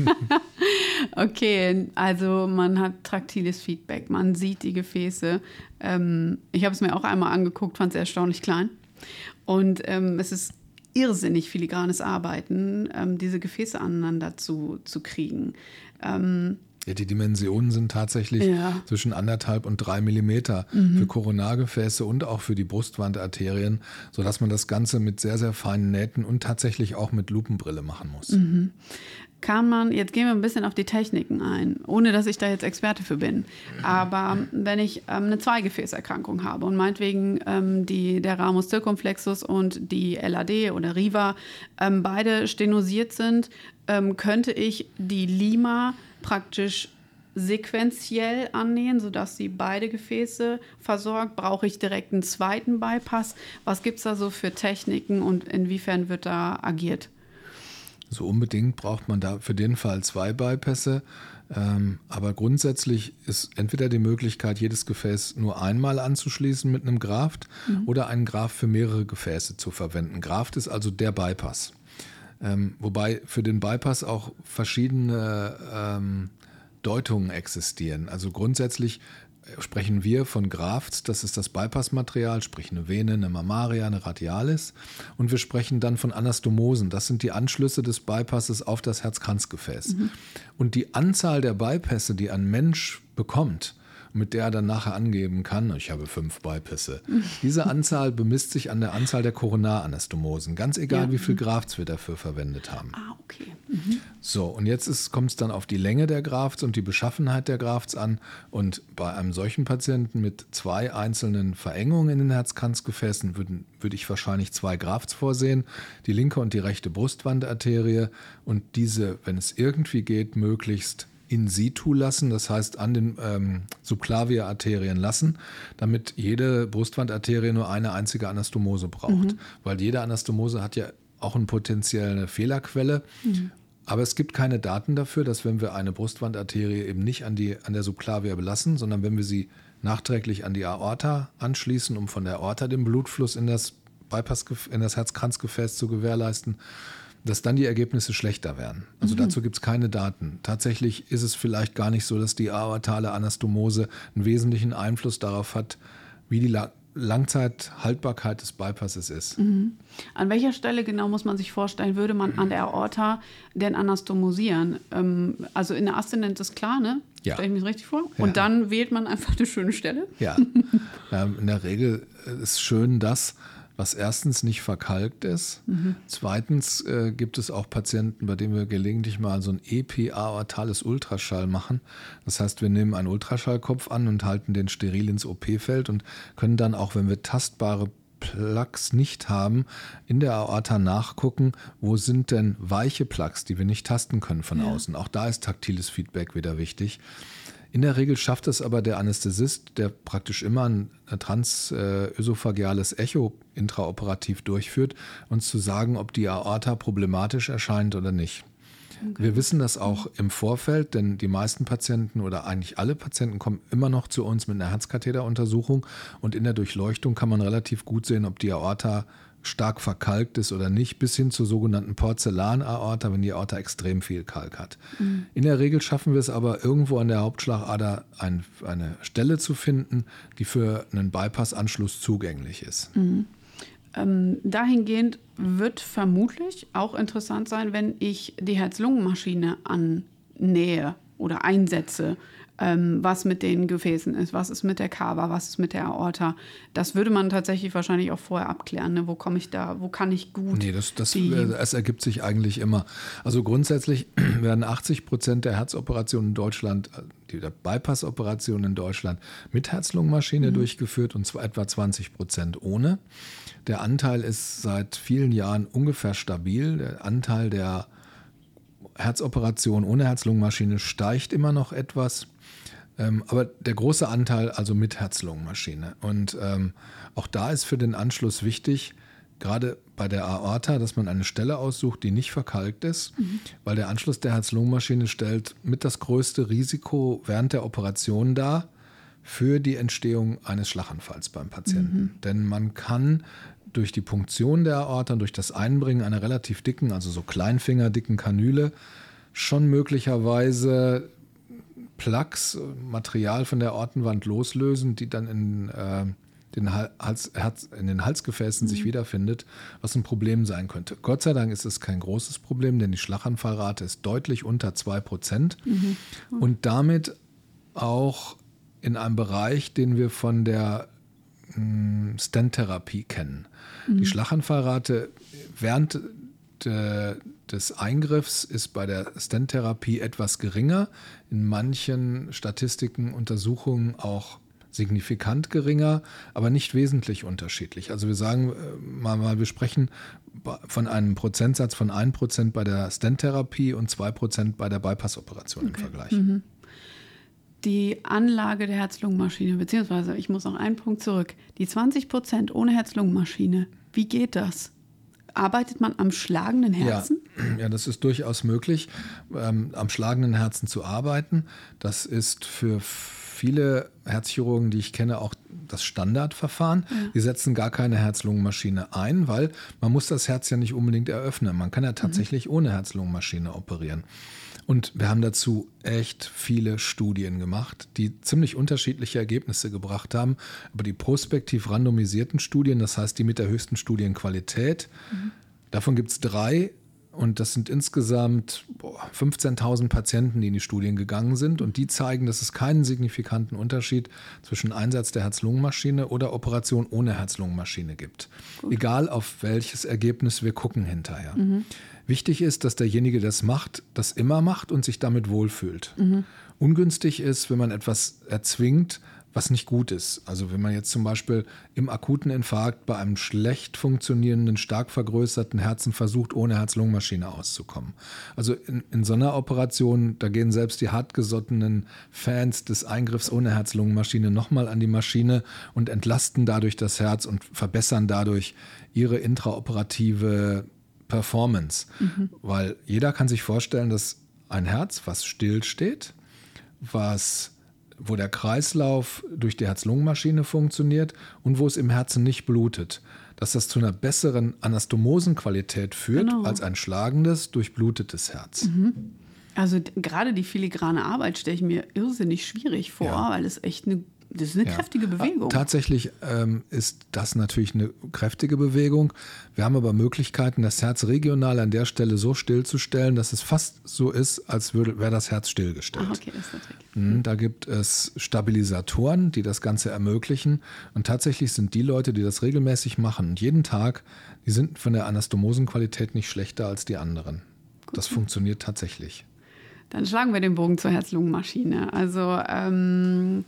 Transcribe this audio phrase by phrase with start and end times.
[1.17, 5.41] okay, also man hat traktiles Feedback, man sieht die Gefäße.
[5.81, 8.69] Ähm, ich habe es mir auch einmal angeguckt, fand es erstaunlich klein.
[9.43, 10.53] Und ähm, es ist
[10.93, 15.51] irrsinnig filigranes Arbeiten, ähm, diese Gefäße aneinander zu, zu kriegen.
[16.01, 18.81] Ähm, ja, die Dimensionen sind tatsächlich ja.
[18.85, 20.99] zwischen anderthalb und drei Millimeter mhm.
[20.99, 25.89] für Koronargefäße und auch für die Brustwandarterien, sodass man das Ganze mit sehr, sehr feinen
[25.89, 28.29] Nähten und tatsächlich auch mit Lupenbrille machen muss.
[28.29, 28.71] Mhm.
[29.41, 32.49] Kann man, jetzt gehen wir ein bisschen auf die Techniken ein, ohne dass ich da
[32.49, 33.45] jetzt Experte für bin.
[33.83, 39.91] Aber wenn ich ähm, eine Zweigefäßerkrankung habe und meinetwegen ähm, die, der Ramus circumflexus und
[39.91, 41.35] die LAD oder Riva
[41.79, 43.51] ähm, beide stenosiert sind,
[43.87, 45.93] ähm, könnte ich die Lima
[46.25, 46.89] praktisch
[47.35, 51.35] sequenziell annähen, sodass sie beide Gefäße versorgt?
[51.35, 53.35] Brauche ich direkt einen zweiten Bypass?
[53.65, 57.09] Was gibt es da so für Techniken und inwiefern wird da agiert?
[58.09, 61.03] So unbedingt braucht man da für den Fall zwei Bypässe.
[61.53, 67.47] Ähm, aber grundsätzlich ist entweder die Möglichkeit, jedes Gefäß nur einmal anzuschließen mit einem Graft
[67.67, 67.83] mhm.
[67.87, 70.21] oder einen Graft für mehrere Gefäße zu verwenden.
[70.21, 71.73] Graft ist also der Bypass.
[72.41, 76.29] Ähm, wobei für den Bypass auch verschiedene ähm,
[76.81, 78.09] Deutungen existieren.
[78.09, 78.99] Also grundsätzlich
[79.45, 84.05] äh, sprechen wir von Grafts, das ist das Bypassmaterial, sprich eine Vene, eine Mammaria, eine
[84.05, 84.73] Radialis.
[85.17, 89.95] Und wir sprechen dann von Anastomosen, das sind die Anschlüsse des Bypasses auf das Herzkranzgefäß.
[89.95, 90.09] Mhm.
[90.57, 93.75] Und die Anzahl der Bypässe, die ein Mensch bekommt,
[94.15, 97.01] mit der er dann nachher angeben kann, ich habe fünf Bypässe.
[97.41, 101.11] Diese Anzahl bemisst sich an der Anzahl der Koronaranastomosen, ganz egal, ja.
[101.11, 102.91] wie viel Grafts wir dafür verwendet haben.
[102.93, 103.47] Ah, okay.
[103.67, 103.99] Mhm.
[104.21, 107.57] So, und jetzt kommt es dann auf die Länge der Grafts und die Beschaffenheit der
[107.57, 108.19] Grafts an.
[108.51, 114.09] Und bei einem solchen Patienten mit zwei einzelnen Verengungen in den Herzkranzgefäßen würde würd ich
[114.09, 115.63] wahrscheinlich zwei Grafts vorsehen,
[116.07, 118.07] die linke und die rechte Brustwandarterie
[118.43, 123.63] und diese, wenn es irgendwie geht, möglichst in situ lassen, das heißt an den ähm,
[123.81, 125.37] Subclavia-Arterien lassen,
[125.77, 129.33] damit jede Brustwandarterie nur eine einzige Anastomose braucht.
[129.33, 129.39] Mhm.
[129.63, 130.87] Weil jede Anastomose hat ja
[131.19, 133.03] auch eine potenzielle Fehlerquelle.
[133.23, 133.51] Mhm.
[133.85, 137.57] Aber es gibt keine Daten dafür, dass wenn wir eine Brustwandarterie eben nicht an, die,
[137.63, 139.49] an der Subclavia belassen, sondern wenn wir sie
[139.81, 143.73] nachträglich an die Aorta anschließen, um von der Aorta den Blutfluss in das
[144.09, 146.57] Bypass, in das Herzkranzgefäß zu gewährleisten,
[147.25, 148.83] dass dann die Ergebnisse schlechter werden.
[149.01, 149.19] Also mhm.
[149.19, 150.39] dazu gibt es keine Daten.
[150.43, 155.55] Tatsächlich ist es vielleicht gar nicht so, dass die aortale Anastomose einen wesentlichen Einfluss darauf
[155.55, 155.77] hat,
[156.29, 159.37] wie die La Langzeithaltbarkeit des Bypasses ist.
[159.37, 159.73] Mhm.
[160.13, 163.21] An welcher Stelle genau muss man sich vorstellen, würde man an der Aorta
[163.53, 164.79] denn anastomosieren?
[164.91, 167.01] Ähm, also in der Aszendent ist klar, ne?
[167.23, 167.33] Ja.
[167.33, 168.03] Stelle ich mir das richtig vor?
[168.17, 168.33] Und ja.
[168.33, 170.07] dann wählt man einfach eine schöne Stelle?
[170.19, 170.37] Ja.
[171.11, 172.07] ähm, in der Regel
[172.41, 173.35] ist schön das,
[173.77, 175.61] was erstens nicht verkalkt ist.
[175.65, 175.95] Mhm.
[176.07, 181.47] Zweitens äh, gibt es auch Patienten, bei denen wir gelegentlich mal so ein EP-aortales Ultraschall
[181.47, 181.81] machen.
[182.23, 186.03] Das heißt, wir nehmen einen Ultraschallkopf an und halten den steril ins OP-Feld und
[186.35, 189.65] können dann auch, wenn wir tastbare Plaques nicht haben,
[190.07, 194.59] in der Aorta nachgucken, wo sind denn weiche Plaques, die wir nicht tasten können von
[194.59, 194.65] ja.
[194.65, 194.95] außen.
[194.95, 196.99] Auch da ist taktiles Feedback wieder wichtig.
[197.75, 204.43] In der Regel schafft es aber der Anästhesist, der praktisch immer ein transösophageales Echo intraoperativ
[204.43, 204.95] durchführt,
[205.27, 208.45] uns zu sagen, ob die Aorta problematisch erscheint oder nicht.
[209.11, 209.23] Okay.
[209.23, 213.59] Wir wissen das auch im Vorfeld, denn die meisten Patienten oder eigentlich alle Patienten kommen
[213.71, 215.85] immer noch zu uns mit einer Herzkatheteruntersuchung
[216.21, 219.05] und in der Durchleuchtung kann man relativ gut sehen, ob die Aorta
[219.47, 224.23] stark verkalkt ist oder nicht, bis hin zur sogenannten Porzellanaorta, wenn die Aorta extrem viel
[224.23, 224.77] Kalk hat.
[224.99, 225.25] Mhm.
[225.33, 229.53] In der Regel schaffen wir es aber irgendwo an der Hauptschlagader ein, eine Stelle zu
[229.53, 230.05] finden,
[230.39, 232.95] die für einen Bypassanschluss zugänglich ist.
[232.95, 233.25] Mhm.
[233.95, 242.17] Ähm, dahingehend wird vermutlich auch interessant sein, wenn ich die Herz-Lungen-Maschine annähe oder einsetze
[242.57, 245.85] ähm, was mit den Gefäßen ist, was ist mit der Kava, was ist mit der
[245.85, 246.35] Aorta.
[246.73, 248.93] Das würde man tatsächlich wahrscheinlich auch vorher abklären.
[248.93, 249.07] Ne?
[249.07, 250.59] Wo komme ich da, wo kann ich gut?
[250.59, 252.85] Nee, das, das es ergibt sich eigentlich immer.
[253.23, 254.07] Also grundsätzlich
[254.41, 256.89] werden 80 Prozent der Herzoperationen in Deutschland,
[257.31, 259.19] die der Bypass-Operationen in Deutschland
[259.51, 260.53] mit Herz-Lungen-Maschine mhm.
[260.53, 262.99] durchgeführt und zwar etwa 20 Prozent ohne.
[263.67, 266.77] Der Anteil ist seit vielen Jahren ungefähr stabil.
[266.77, 267.87] Der Anteil der
[268.97, 272.27] Herzoperation ohne Herz-Lungen-Maschine steigt immer noch etwas.
[272.97, 275.95] Ähm, aber der große Anteil also mit Herz-Lungen-Maschine.
[276.01, 276.73] Und ähm,
[277.13, 278.93] auch da ist für den Anschluss wichtig,
[279.39, 283.39] gerade bei der Aorta, dass man eine Stelle aussucht, die nicht verkalkt ist, mhm.
[283.63, 288.69] weil der Anschluss der Herz-Lungen-Maschine stellt mit das größte Risiko während der Operation dar
[289.23, 291.97] für die Entstehung eines Schlaganfalls beim Patienten.
[291.97, 292.21] Mhm.
[292.23, 293.23] Denn man kann
[293.73, 298.17] durch die Punktion der Aorta und durch das Einbringen einer relativ dicken, also so Kleinfingerdicken
[298.17, 298.71] Kanüle,
[299.33, 301.09] schon möglicherweise
[301.97, 306.05] Plaques, Material von der Aortenwand loslösen, die dann in, äh,
[306.55, 308.69] den, Hals, Herz, in den Halsgefäßen mhm.
[308.69, 309.45] sich wiederfindet,
[309.81, 310.97] was ein Problem sein könnte.
[311.01, 315.57] Gott sei Dank ist es kein großes Problem, denn die Schlaganfallrate ist deutlich unter 2%
[315.65, 315.97] mhm.
[316.29, 316.41] mhm.
[316.41, 317.15] und damit
[317.73, 318.37] auch
[318.81, 320.87] in einem Bereich, den wir von der
[321.53, 323.47] hm, Stent-Therapie kennen.
[323.87, 323.97] Mhm.
[323.97, 325.09] Die Schlaganfallrate
[325.59, 325.99] während
[326.63, 327.15] de,
[327.51, 330.89] des Eingriffs ist bei der Stent-Therapie etwas geringer,
[331.29, 334.39] in manchen Statistiken, Untersuchungen auch
[334.75, 337.91] signifikant geringer, aber nicht wesentlich unterschiedlich.
[337.91, 339.89] Also wir sagen äh, mal, mal wir sprechen
[340.67, 345.73] von einem Prozentsatz von 1% bei der Stent-Therapie und 2% bei der Bypass-Operation okay.
[345.73, 346.11] im Vergleich.
[346.11, 346.43] Mhm.
[347.63, 351.33] Die Anlage der Herz-Lungen-Maschine, beziehungsweise ich muss noch einen Punkt zurück.
[351.57, 354.71] Die 20% ohne Herz-Lungen-Maschine, wie geht das?
[355.35, 357.21] Arbeitet man am schlagenden Herzen?
[357.37, 358.89] Ja, ja das ist durchaus möglich,
[359.35, 361.45] ähm, am schlagenden Herzen zu arbeiten.
[361.79, 365.33] Das ist für viele Herzchirurgen, die ich kenne, auch
[365.67, 366.85] das Standardverfahren.
[366.89, 366.95] Ja.
[367.13, 371.55] Die setzen gar keine Herz-Lungen-Maschine ein, weil man muss das Herz ja nicht unbedingt eröffnen.
[371.55, 372.53] Man kann ja tatsächlich mhm.
[372.53, 374.03] ohne Herz-Lungen-Maschine operieren.
[374.67, 380.37] Und wir haben dazu echt viele Studien gemacht, die ziemlich unterschiedliche Ergebnisse gebracht haben.
[380.73, 385.31] Aber die prospektiv randomisierten Studien, das heißt die mit der höchsten Studienqualität, mhm.
[385.69, 386.71] davon gibt es drei
[387.15, 391.61] und das sind insgesamt 15.000 Patienten, die in die Studien gegangen sind.
[391.61, 394.09] Und die zeigen, dass es keinen signifikanten Unterschied
[394.41, 398.29] zwischen Einsatz der Herz-Lungen-Maschine oder Operation ohne Herz-Lungen-Maschine gibt.
[398.61, 398.73] Gut.
[398.73, 401.35] Egal auf welches Ergebnis wir gucken hinterher.
[401.35, 401.65] Mhm.
[402.07, 405.93] Wichtig ist, dass derjenige, der das macht, das immer macht und sich damit wohlfühlt.
[405.97, 406.23] Mhm.
[406.59, 409.01] Ungünstig ist, wenn man etwas erzwingt,
[409.35, 410.21] was nicht gut ist.
[410.25, 415.59] Also wenn man jetzt zum Beispiel im akuten Infarkt bei einem schlecht funktionierenden, stark vergrößerten
[415.59, 417.93] Herzen versucht, ohne Herz-Lungen-Maschine auszukommen.
[418.37, 423.53] Also in, in, so einer Operation, da gehen selbst die hartgesottenen Fans des Eingriffs ohne
[423.53, 425.43] Herz-Lungen-Maschine nochmal an die Maschine
[425.73, 428.55] und entlasten dadurch das Herz und verbessern dadurch
[428.93, 430.63] ihre intraoperative
[431.09, 431.87] Performance.
[431.99, 432.29] Mhm.
[432.41, 436.13] Weil jeder kann sich vorstellen, dass ein Herz, was still steht,
[436.79, 437.51] was
[437.97, 443.01] wo der Kreislauf durch die Herz-Lungen-Maschine funktioniert und wo es im Herzen nicht blutet.
[443.35, 446.43] Dass das zu einer besseren Anastomosenqualität führt genau.
[446.43, 448.65] als ein schlagendes, durchblutetes Herz.
[448.65, 448.93] Mhm.
[449.55, 453.29] Also gerade die filigrane Arbeit stelle ich mir irrsinnig schwierig vor, ja.
[453.29, 454.03] weil es echt eine
[454.35, 454.75] das ist eine ja.
[454.75, 455.49] kräftige Bewegung.
[455.49, 459.13] Tatsächlich ähm, ist das natürlich eine kräftige Bewegung.
[459.55, 463.87] Wir haben aber Möglichkeiten, das Herz regional an der Stelle so stillzustellen, dass es fast
[463.87, 466.07] so ist, als wäre das Herz stillgestellt.
[466.09, 466.95] Ah, okay, das ist.
[466.95, 470.61] Mhm, da gibt es Stabilisatoren, die das Ganze ermöglichen.
[470.93, 474.03] Und tatsächlich sind die Leute, die das regelmäßig machen und jeden Tag,
[474.45, 477.41] die sind von der Anastomosenqualität nicht schlechter als die anderen.
[477.85, 477.97] Gut.
[477.97, 479.25] Das funktioniert tatsächlich.
[479.89, 481.93] Dann schlagen wir den Bogen zur Herz-Lungen-Maschine.
[481.93, 483.45] Also ähm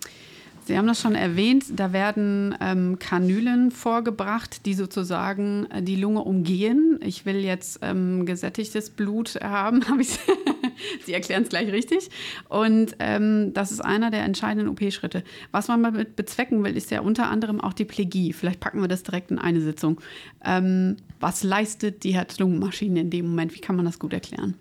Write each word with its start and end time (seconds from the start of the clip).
Sie 0.67 0.77
haben 0.77 0.87
das 0.87 0.99
schon 0.99 1.15
erwähnt, 1.15 1.63
da 1.77 1.93
werden 1.93 2.53
ähm, 2.59 2.99
Kanülen 2.99 3.71
vorgebracht, 3.71 4.65
die 4.65 4.73
sozusagen 4.73 5.65
äh, 5.71 5.81
die 5.81 5.95
Lunge 5.95 6.21
umgehen. 6.23 6.99
Ich 7.01 7.25
will 7.25 7.37
jetzt 7.37 7.79
ähm, 7.81 8.25
gesättigtes 8.25 8.89
Blut 8.89 9.39
haben, 9.41 9.87
habe 9.87 10.01
ich 10.01 10.19
Sie 11.05 11.13
erklären 11.13 11.43
es 11.43 11.49
gleich 11.49 11.71
richtig. 11.71 12.09
Und 12.49 12.97
ähm, 12.99 13.53
das 13.53 13.71
ist 13.71 13.79
einer 13.79 14.11
der 14.11 14.25
entscheidenden 14.25 14.67
OP-Schritte. 14.67 15.23
Was 15.51 15.69
man 15.69 15.81
damit 15.83 16.17
bezwecken 16.17 16.61
will, 16.65 16.75
ist 16.75 16.91
ja 16.91 16.99
unter 16.99 17.29
anderem 17.29 17.61
auch 17.61 17.73
die 17.73 17.85
Plegie. 17.85 18.33
Vielleicht 18.33 18.59
packen 18.59 18.81
wir 18.81 18.89
das 18.89 19.03
direkt 19.03 19.31
in 19.31 19.39
eine 19.39 19.61
Sitzung. 19.61 20.01
Ähm, 20.43 20.97
was 21.21 21.43
leistet 21.43 22.03
die 22.03 22.13
Herz-Lungen-Maschine 22.13 22.99
in 22.99 23.09
dem 23.09 23.29
Moment? 23.29 23.55
Wie 23.55 23.61
kann 23.61 23.77
man 23.77 23.85
das 23.85 23.99
gut 23.99 24.11
erklären? 24.11 24.55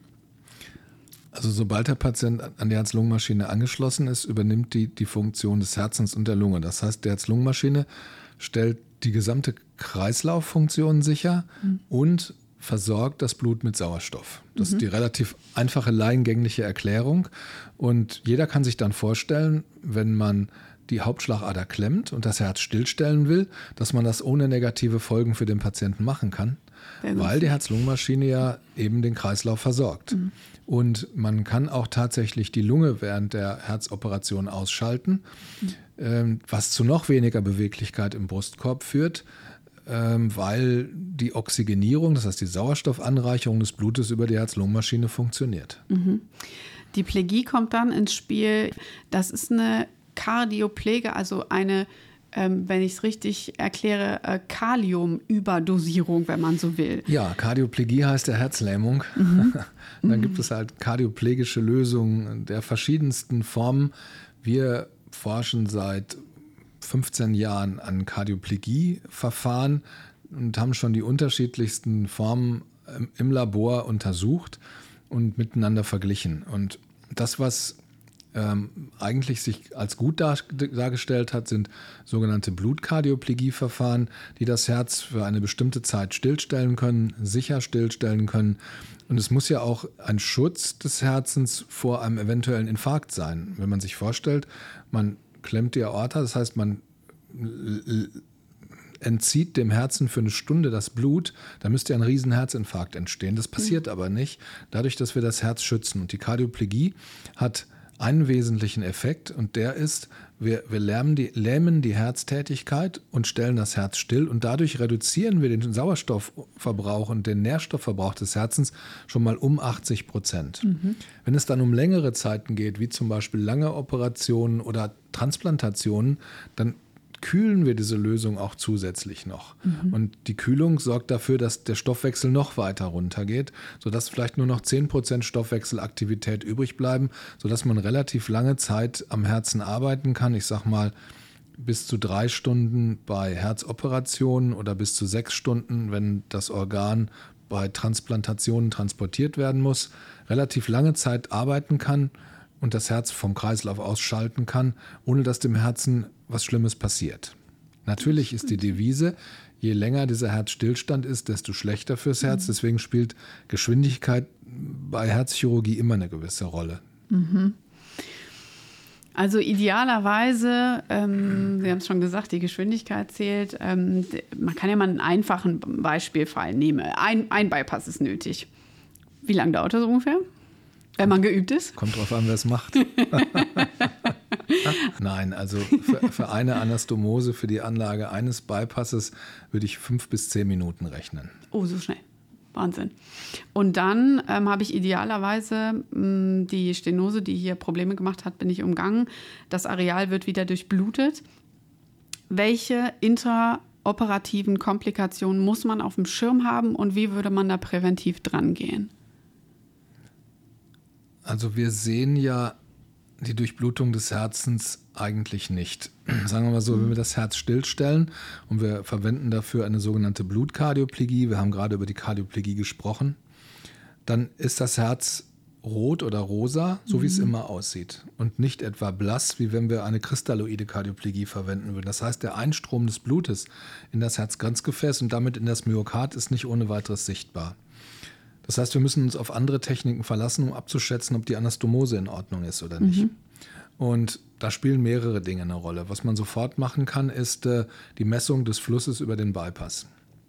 Also 1.37 1.51
sobald 1.51 1.89
der 1.89 1.95
Patient 1.97 2.43
an 2.57 2.71
die 2.71 2.77
Herz-Lungen-Maschine 2.77 3.51
angeschlossen 3.51 4.07
ist, 4.09 4.25
übernimmt 4.25 4.73
die 4.73 4.89
die 4.89 5.05
Funktion 5.05 5.61
des 5.61 5.77
Herzens 5.77 6.15
und 6.15 6.27
der 6.27 6.35
Lunge. 6.35 6.61
Das 6.61 6.83
heißt, 6.83 7.05
die 7.05 7.11
Herz-Lungen-Maschine 7.11 7.87
stellt 8.39 8.79
die 9.03 9.13
gesamte 9.13 9.55
Kreislauffunktion 9.77 11.03
sicher 11.03 11.45
mhm. 11.63 11.81
und 11.91 12.35
versorgt 12.59 13.21
das 13.21 13.35
Blut 13.35 13.65
mit 13.65 13.77
Sauerstoff. 13.77 14.43
Das 14.57 14.71
mhm. 14.71 14.75
ist 14.75 14.81
die 14.83 14.87
relativ 14.87 15.37
einfache, 15.55 15.91
laiengängliche 15.91 16.63
Erklärung. 16.63 17.29
Und 17.77 18.23
jeder 18.25 18.47
kann 18.47 18.65
sich 18.65 18.79
dann 18.79 18.93
vorstellen, 18.93 19.63
wenn 19.83 20.15
man 20.15 20.49
die 20.89 21.03
Hauptschlagader 21.03 21.67
klemmt 21.67 22.13
und 22.13 22.25
das 22.25 22.41
Herz 22.41 22.61
stillstellen 22.61 23.29
will, 23.29 23.49
dass 23.75 23.93
man 23.93 24.05
das 24.05 24.23
ohne 24.23 24.49
negative 24.49 25.01
Folgen 25.01 25.35
für 25.35 25.47
den 25.47 25.59
Patienten 25.59 26.05
machen 26.05 26.31
kann, 26.31 26.57
weil 27.03 27.41
die 27.41 27.49
Herz-Lungen-Maschine 27.49 28.27
ja 28.27 28.59
eben 28.77 29.03
den 29.03 29.15
Kreislauf 29.15 29.61
versorgt. 29.61 30.13
Mhm. 30.13 30.33
Und 30.67 31.09
man 31.15 31.45
kann 31.45 31.69
auch 31.69 31.87
tatsächlich 31.87 32.51
die 32.51 32.63
Lunge 32.63 33.01
während 33.01 33.35
der 33.35 33.61
Herzoperation 33.67 34.49
ausschalten, 34.49 35.23
mhm. 35.97 36.41
was 36.49 36.71
zu 36.73 36.83
noch 36.83 37.09
weniger 37.09 37.41
Beweglichkeit 37.41 38.15
im 38.15 38.27
Brustkorb 38.27 38.83
führt, 38.83 39.25
ähm, 39.89 40.35
weil 40.35 40.89
die 40.93 41.37
Oxygenierung, 41.37 42.15
das 42.15 42.27
heißt 42.27 42.41
die 42.41 42.47
Sauerstoffanreicherung 42.47 43.61
des 43.61 43.71
Blutes 43.73 44.11
über 44.11 44.27
die 44.27 44.37
Herz-Lungen-Maschine 44.37 45.09
funktioniert. 45.09 45.81
Mhm. 45.89 46.23
Die 46.97 47.05
Plegie 47.05 47.45
kommt 47.45 47.73
dann 47.73 47.93
ins 47.93 48.13
Spiel. 48.13 48.71
Das 49.11 49.31
ist 49.31 49.53
eine 49.53 49.87
Kardiopläge, 50.17 51.15
also 51.15 51.49
eine 51.49 51.87
ähm, 52.37 52.69
wenn 52.69 52.83
ich 52.83 52.93
es 52.93 53.03
richtig 53.03 53.59
erkläre, 53.59 54.21
äh, 54.23 54.39
Kaliumüberdosierung, 54.47 56.29
wenn 56.29 56.41
man 56.41 56.59
so 56.59 56.77
will. 56.77 57.03
Ja, 57.07 57.35
Kardioplegie 57.37 58.05
heißt 58.05 58.29
der 58.29 58.37
Herzlähmung. 58.37 59.03
Mhm. 59.17 59.55
Dann 60.03 60.19
mhm. 60.19 60.23
gibt 60.23 60.39
es 60.39 60.51
halt 60.51 60.79
kardioplegische 60.79 61.61
Lösungen 61.61 62.45
der 62.45 62.63
verschiedensten 62.63 63.43
Formen. 63.43 63.93
Wir 64.43 64.89
forschen 65.11 65.67
seit 65.67 66.19
15 66.81 67.35
Jahren 67.35 67.81
an 67.81 68.05
Kardioplegie-Verfahren 68.05 69.83
und 70.31 70.59
haben 70.59 70.75
schon 70.75 70.93
die 70.93 71.03
unterschiedlichsten 71.03 72.07
Formen 72.07 72.63
im 73.17 73.33
Labor 73.33 73.87
untersucht 73.87 74.61
und 75.09 75.39
miteinander 75.39 75.85
verglichen. 75.85 76.43
Und 76.43 76.79
das, 77.15 77.39
was 77.39 77.77
ähm, 78.37 78.71
eigentlich 79.01 79.43
sich 79.43 79.77
als 79.77 79.97
gut 79.97 80.21
dar 80.21 80.39
dargestellt 80.53 81.33
hat, 81.33 81.49
sind 81.49 81.71
sogenannte 82.05 82.53
Blutkardioplegie-Verfahren, 82.53 84.09
die 84.39 84.45
das 84.45 84.69
Herz 84.69 85.01
für 85.01 85.25
eine 85.25 85.41
bestimmte 85.41 85.83
Zeit 85.83 86.15
stillstellen 86.15 86.77
können, 86.77 87.15
sicher 87.21 87.61
stillstellen 87.61 88.27
können. 88.27 88.59
Und 89.09 89.19
es 89.19 89.31
muss 89.31 89.49
ja 89.49 89.61
auch 89.61 89.87
ein 89.99 90.19
Schutz 90.19 90.79
des 90.79 91.01
Herzens 91.01 91.65
vor 91.69 92.03
einem 92.03 92.19
eventuellen 92.19 92.69
Infarkt 92.69 93.11
sein. 93.11 93.55
Wenn 93.57 93.71
man 93.71 93.81
sich 93.81 93.97
vorstellt, 93.97 94.47
man 94.91 95.17
klemmt 95.43 95.75
die 95.75 95.85
Aorta, 95.85 96.21
das 96.21 96.37
heißt, 96.37 96.57
man 96.57 96.83
entzieht 99.01 99.57
dem 99.57 99.71
Herzen 99.71 100.09
für 100.09 100.21
eine 100.21 100.31
Stunde 100.31 100.71
das 100.71 100.91
Blut, 100.91 101.33
da 101.61 101.69
müsste 101.69 101.95
ein 101.95 102.03
riesen 102.03 102.33
Herzinfarkt 102.33 102.97
entstehen. 102.97 103.37
Das 103.37 103.49
passiert 103.49 103.87
mhm. 103.87 103.93
aber 103.93 104.11
nicht, 104.11 104.41
dadurch, 104.71 104.97
dass 104.97 105.15
wir 105.15 105.23
das 105.23 105.43
Herz 105.43 105.63
schützen. 105.63 106.03
Und 106.03 106.13
die 106.13 106.19
Kardioplegie 106.19 106.95
hat 107.37 107.67
einen 107.99 108.29
wesentlichen 108.29 108.83
Effekt 108.83 109.31
und 109.31 109.57
der 109.57 109.75
ist, 109.75 110.09
wir, 110.39 110.65
wir 110.69 110.81
lähmen, 110.81 111.17
die, 111.17 111.31
lähmen 111.35 111.81
die 111.81 111.95
Herztätigkeit 111.95 113.01
und 113.11 113.27
stellen 113.27 113.57
das 113.57 113.77
Herz 113.77 113.97
still 113.97 114.29
und 114.29 114.45
dadurch 114.45 114.79
reduzieren 114.79 115.41
wir 115.41 115.49
den 115.49 115.73
Sauerstoffverbrauch 115.73 117.09
und 117.09 117.27
den 117.27 117.43
Nährstoffverbrauch 117.43 118.15
des 118.15 118.35
Herzens 118.35 118.73
schon 119.07 119.23
mal 119.23 119.37
um 119.37 119.59
80 119.59 120.07
Prozent. 120.07 120.63
Mhm. 120.63 120.97
Wenn 121.25 121.35
es 121.35 121.47
dann 121.47 121.61
um 121.61 121.73
längere 121.73 122.13
Zeiten 122.13 122.55
geht, 122.55 122.79
wie 122.81 122.89
zum 122.89 123.09
Beispiel 123.09 123.41
lange 123.41 123.73
Operationen 123.73 124.61
oder 124.61 124.95
Transplantationen, 125.13 126.19
dann 126.55 126.75
kühlen 127.21 127.67
wir 127.67 127.75
diese 127.75 127.97
Lösung 127.97 128.39
auch 128.39 128.55
zusätzlich 128.55 129.27
noch. 129.27 129.55
Mhm. 129.65 129.93
Und 129.93 130.19
die 130.27 130.37
Kühlung 130.37 130.79
sorgt 130.79 131.11
dafür, 131.11 131.39
dass 131.39 131.65
der 131.65 131.75
Stoffwechsel 131.75 132.31
noch 132.31 132.57
weiter 132.57 132.87
runtergeht, 132.87 133.53
sodass 133.79 134.09
vielleicht 134.09 134.39
nur 134.39 134.47
noch 134.47 134.61
10% 134.61 135.23
Stoffwechselaktivität 135.23 136.45
übrig 136.45 136.77
bleiben, 136.77 137.11
sodass 137.39 137.65
man 137.65 137.79
relativ 137.79 138.29
lange 138.29 138.57
Zeit 138.57 139.07
am 139.09 139.25
Herzen 139.25 139.61
arbeiten 139.61 140.15
kann. 140.15 140.35
Ich 140.35 140.47
sage 140.47 140.69
mal, 140.69 140.93
bis 141.57 141.87
zu 141.87 141.97
drei 141.97 142.29
Stunden 142.29 142.99
bei 143.07 143.35
Herzoperationen 143.35 144.53
oder 144.53 144.75
bis 144.75 144.95
zu 144.95 145.07
sechs 145.07 145.33
Stunden, 145.33 145.91
wenn 145.91 146.23
das 146.29 146.51
Organ 146.51 147.11
bei 147.49 147.69
Transplantationen 147.69 148.71
transportiert 148.71 149.39
werden 149.39 149.61
muss, 149.61 149.91
relativ 150.29 150.69
lange 150.69 150.95
Zeit 150.95 151.33
arbeiten 151.33 151.79
kann 151.79 152.11
und 152.61 152.75
das 152.75 152.91
Herz 152.91 153.11
vom 153.11 153.35
Kreislauf 153.35 153.79
ausschalten 153.79 154.47
kann, 154.47 154.75
ohne 155.05 155.23
dass 155.23 155.39
dem 155.39 155.55
Herzen 155.55 156.07
was 156.29 156.45
Schlimmes 156.45 156.75
passiert. 156.75 157.37
Natürlich 157.85 158.33
ist 158.33 158.51
die 158.51 158.57
Devise, 158.57 159.15
je 159.61 159.73
länger 159.73 160.07
dieser 160.07 160.31
Herzstillstand 160.31 161.07
ist, 161.07 161.29
desto 161.29 161.53
schlechter 161.53 161.97
fürs 161.97 162.23
Herz. 162.23 162.45
Mhm. 162.45 162.47
Deswegen 162.49 162.79
spielt 162.79 163.15
Geschwindigkeit 163.49 164.27
bei 164.43 165.09
Herzchirurgie 165.09 165.79
immer 165.79 165.95
eine 165.95 166.09
gewisse 166.09 166.45
Rolle. 166.45 166.81
Mhm. 167.09 167.55
Also 169.15 169.39
idealerweise, 169.39 170.83
ähm, 170.91 171.63
Sie 171.63 171.71
haben 171.71 171.79
es 171.79 171.87
schon 171.87 172.03
gesagt, 172.03 172.33
die 172.33 172.39
Geschwindigkeit 172.39 173.11
zählt. 173.11 173.57
Ähm, 173.61 174.05
man 174.39 174.55
kann 174.55 174.69
ja 174.69 174.77
mal 174.77 174.89
einen 174.89 175.01
einfachen 175.01 175.61
Beispielfall 175.61 176.53
nehmen. 176.53 176.81
Ein, 176.81 177.31
ein 177.31 177.49
Bypass 177.49 177.89
ist 177.89 178.03
nötig. 178.03 178.47
Wie 179.23 179.33
lange 179.33 179.53
dauert 179.53 179.73
das 179.73 179.85
ungefähr? 179.85 180.19
Wenn 180.97 181.09
man 181.09 181.23
geübt 181.23 181.51
ist? 181.51 181.77
Kommt 181.77 181.97
drauf 181.97 182.13
an, 182.13 182.27
wer 182.27 182.35
es 182.35 182.45
macht. 182.45 182.75
Nein, 185.01 185.33
also 185.33 185.59
für, 185.59 186.01
für, 186.11 186.29
eine 186.31 186.57
Anastomose, 186.57 187.35
für 187.35 187.47
die 187.47 187.61
Anlage 187.61 188.11
eines 188.11 188.41
Bypasses 188.41 189.13
würde 189.51 189.67
ich 189.67 189.79
fünf 189.79 190.09
bis 190.09 190.31
zehn 190.31 190.49
Minuten 190.49 190.87
rechnen. 190.87 191.31
Oh, 191.51 191.67
so 191.67 191.79
schnell. 191.79 191.99
Wahnsinn. 192.55 192.93
Und 193.53 193.77
dann 193.77 194.23
ähm, 194.29 194.49
habe 194.49 194.63
ich 194.63 194.75
idealerweise 194.75 195.85
mh, 195.91 196.01
mm, 196.01 196.47
die 196.47 196.75
Stenose, 196.75 197.23
die 197.23 197.37
hier 197.37 197.55
Probleme 197.55 197.95
gemacht 197.95 198.25
hat, 198.25 198.39
bin 198.39 198.49
ich 198.49 198.63
umgangen. 198.63 199.09
Das 199.51 199.67
Areal 199.67 200.11
wird 200.11 200.27
wieder 200.27 200.45
durchblutet. 200.45 201.23
Welche 202.29 202.93
intraoperativen 203.01 204.59
Komplikationen 204.59 205.45
muss 205.45 205.65
man 205.65 205.81
auf 205.81 205.97
dem 205.97 206.07
Schirm 206.07 206.45
haben 206.45 206.75
und 206.75 206.95
wie 206.95 207.13
würde 207.13 207.31
man 207.31 207.49
da 207.49 207.59
präventiv 207.59 208.21
dran 208.21 208.55
gehen? 208.55 208.91
Also 211.27 211.57
wir 211.57 211.73
sehen 211.73 212.15
ja 212.15 212.55
die 213.21 213.35
Durchblutung 213.35 213.93
des 213.93 214.13
Herzens 214.13 214.85
eigentlich 214.95 215.51
nicht. 215.51 215.91
Sagen 216.27 216.47
wir 216.47 216.53
mal 216.53 216.61
so, 216.61 216.81
wenn 216.81 216.89
wir 216.89 216.95
das 216.95 217.17
Herz 217.17 217.37
stillstellen 217.37 218.13
und 218.49 218.61
wir 218.61 218.85
verwenden 218.85 219.31
dafür 219.31 219.67
eine 219.67 219.81
sogenannte 219.81 220.23
Blutkardioplegie, 220.23 221.29
wir 221.29 221.39
haben 221.39 221.51
gerade 221.51 221.75
über 221.75 221.87
die 221.87 221.95
Kardioplegie 221.95 222.55
gesprochen, 222.55 223.17
dann 224.05 224.31
ist 224.39 224.61
das 224.61 224.79
Herz 224.79 225.25
rot 225.65 226.05
oder 226.05 226.21
rosa, 226.21 226.79
so 226.85 227.03
wie 227.03 227.07
es 227.07 227.19
mhm. 227.19 227.25
immer 227.25 227.51
aussieht. 227.51 228.05
Und 228.19 228.39
nicht 228.39 228.63
etwa 228.63 228.93
blass, 228.93 229.41
wie 229.41 229.51
wenn 229.51 229.69
wir 229.69 229.83
eine 229.83 229.99
kristalloide 229.99 230.65
Kardioplegie 230.65 231.27
verwenden 231.27 231.75
würden. 231.75 231.87
Das 231.87 232.03
heißt, 232.03 232.23
der 232.23 232.37
Einstrom 232.37 232.87
des 232.87 233.01
Blutes 233.01 233.47
in 233.91 233.99
das 233.99 234.17
Herzkranzgefäß 234.17 235.03
und 235.03 235.13
damit 235.13 235.37
in 235.37 235.45
das 235.45 235.67
Myokard 235.67 236.15
ist 236.15 236.31
nicht 236.31 236.47
ohne 236.47 236.69
weiteres 236.69 237.05
sichtbar. 237.05 237.57
Das 238.47 238.59
heißt, 238.59 238.75
wir 238.75 238.81
müssen 238.81 239.05
uns 239.05 239.17
auf 239.17 239.31
andere 239.31 239.61
Techniken 239.61 240.05
verlassen, 240.05 240.49
um 240.49 240.53
abzuschätzen, 240.53 241.17
ob 241.17 241.27
die 241.27 241.37
Anastomose 241.37 241.97
in 241.97 242.09
Ordnung 242.09 242.45
ist 242.45 242.63
oder 242.63 242.81
nicht. 242.81 243.03
Mhm. 243.03 243.11
Und 243.79 244.21
da 244.39 244.51
spielen 244.51 244.83
mehrere 244.83 245.21
Dinge 245.21 245.43
eine 245.43 245.55
Rolle. 245.55 245.89
Was 245.89 246.05
man 246.05 246.17
sofort 246.17 246.59
machen 246.59 246.87
kann, 246.87 247.11
ist 247.11 247.47
äh, 247.47 247.67
die 247.99 248.05
Messung 248.05 248.45
des 248.45 248.59
Flusses 248.59 249.01
über 249.01 249.17
den 249.17 249.33
Bypass. 249.33 249.87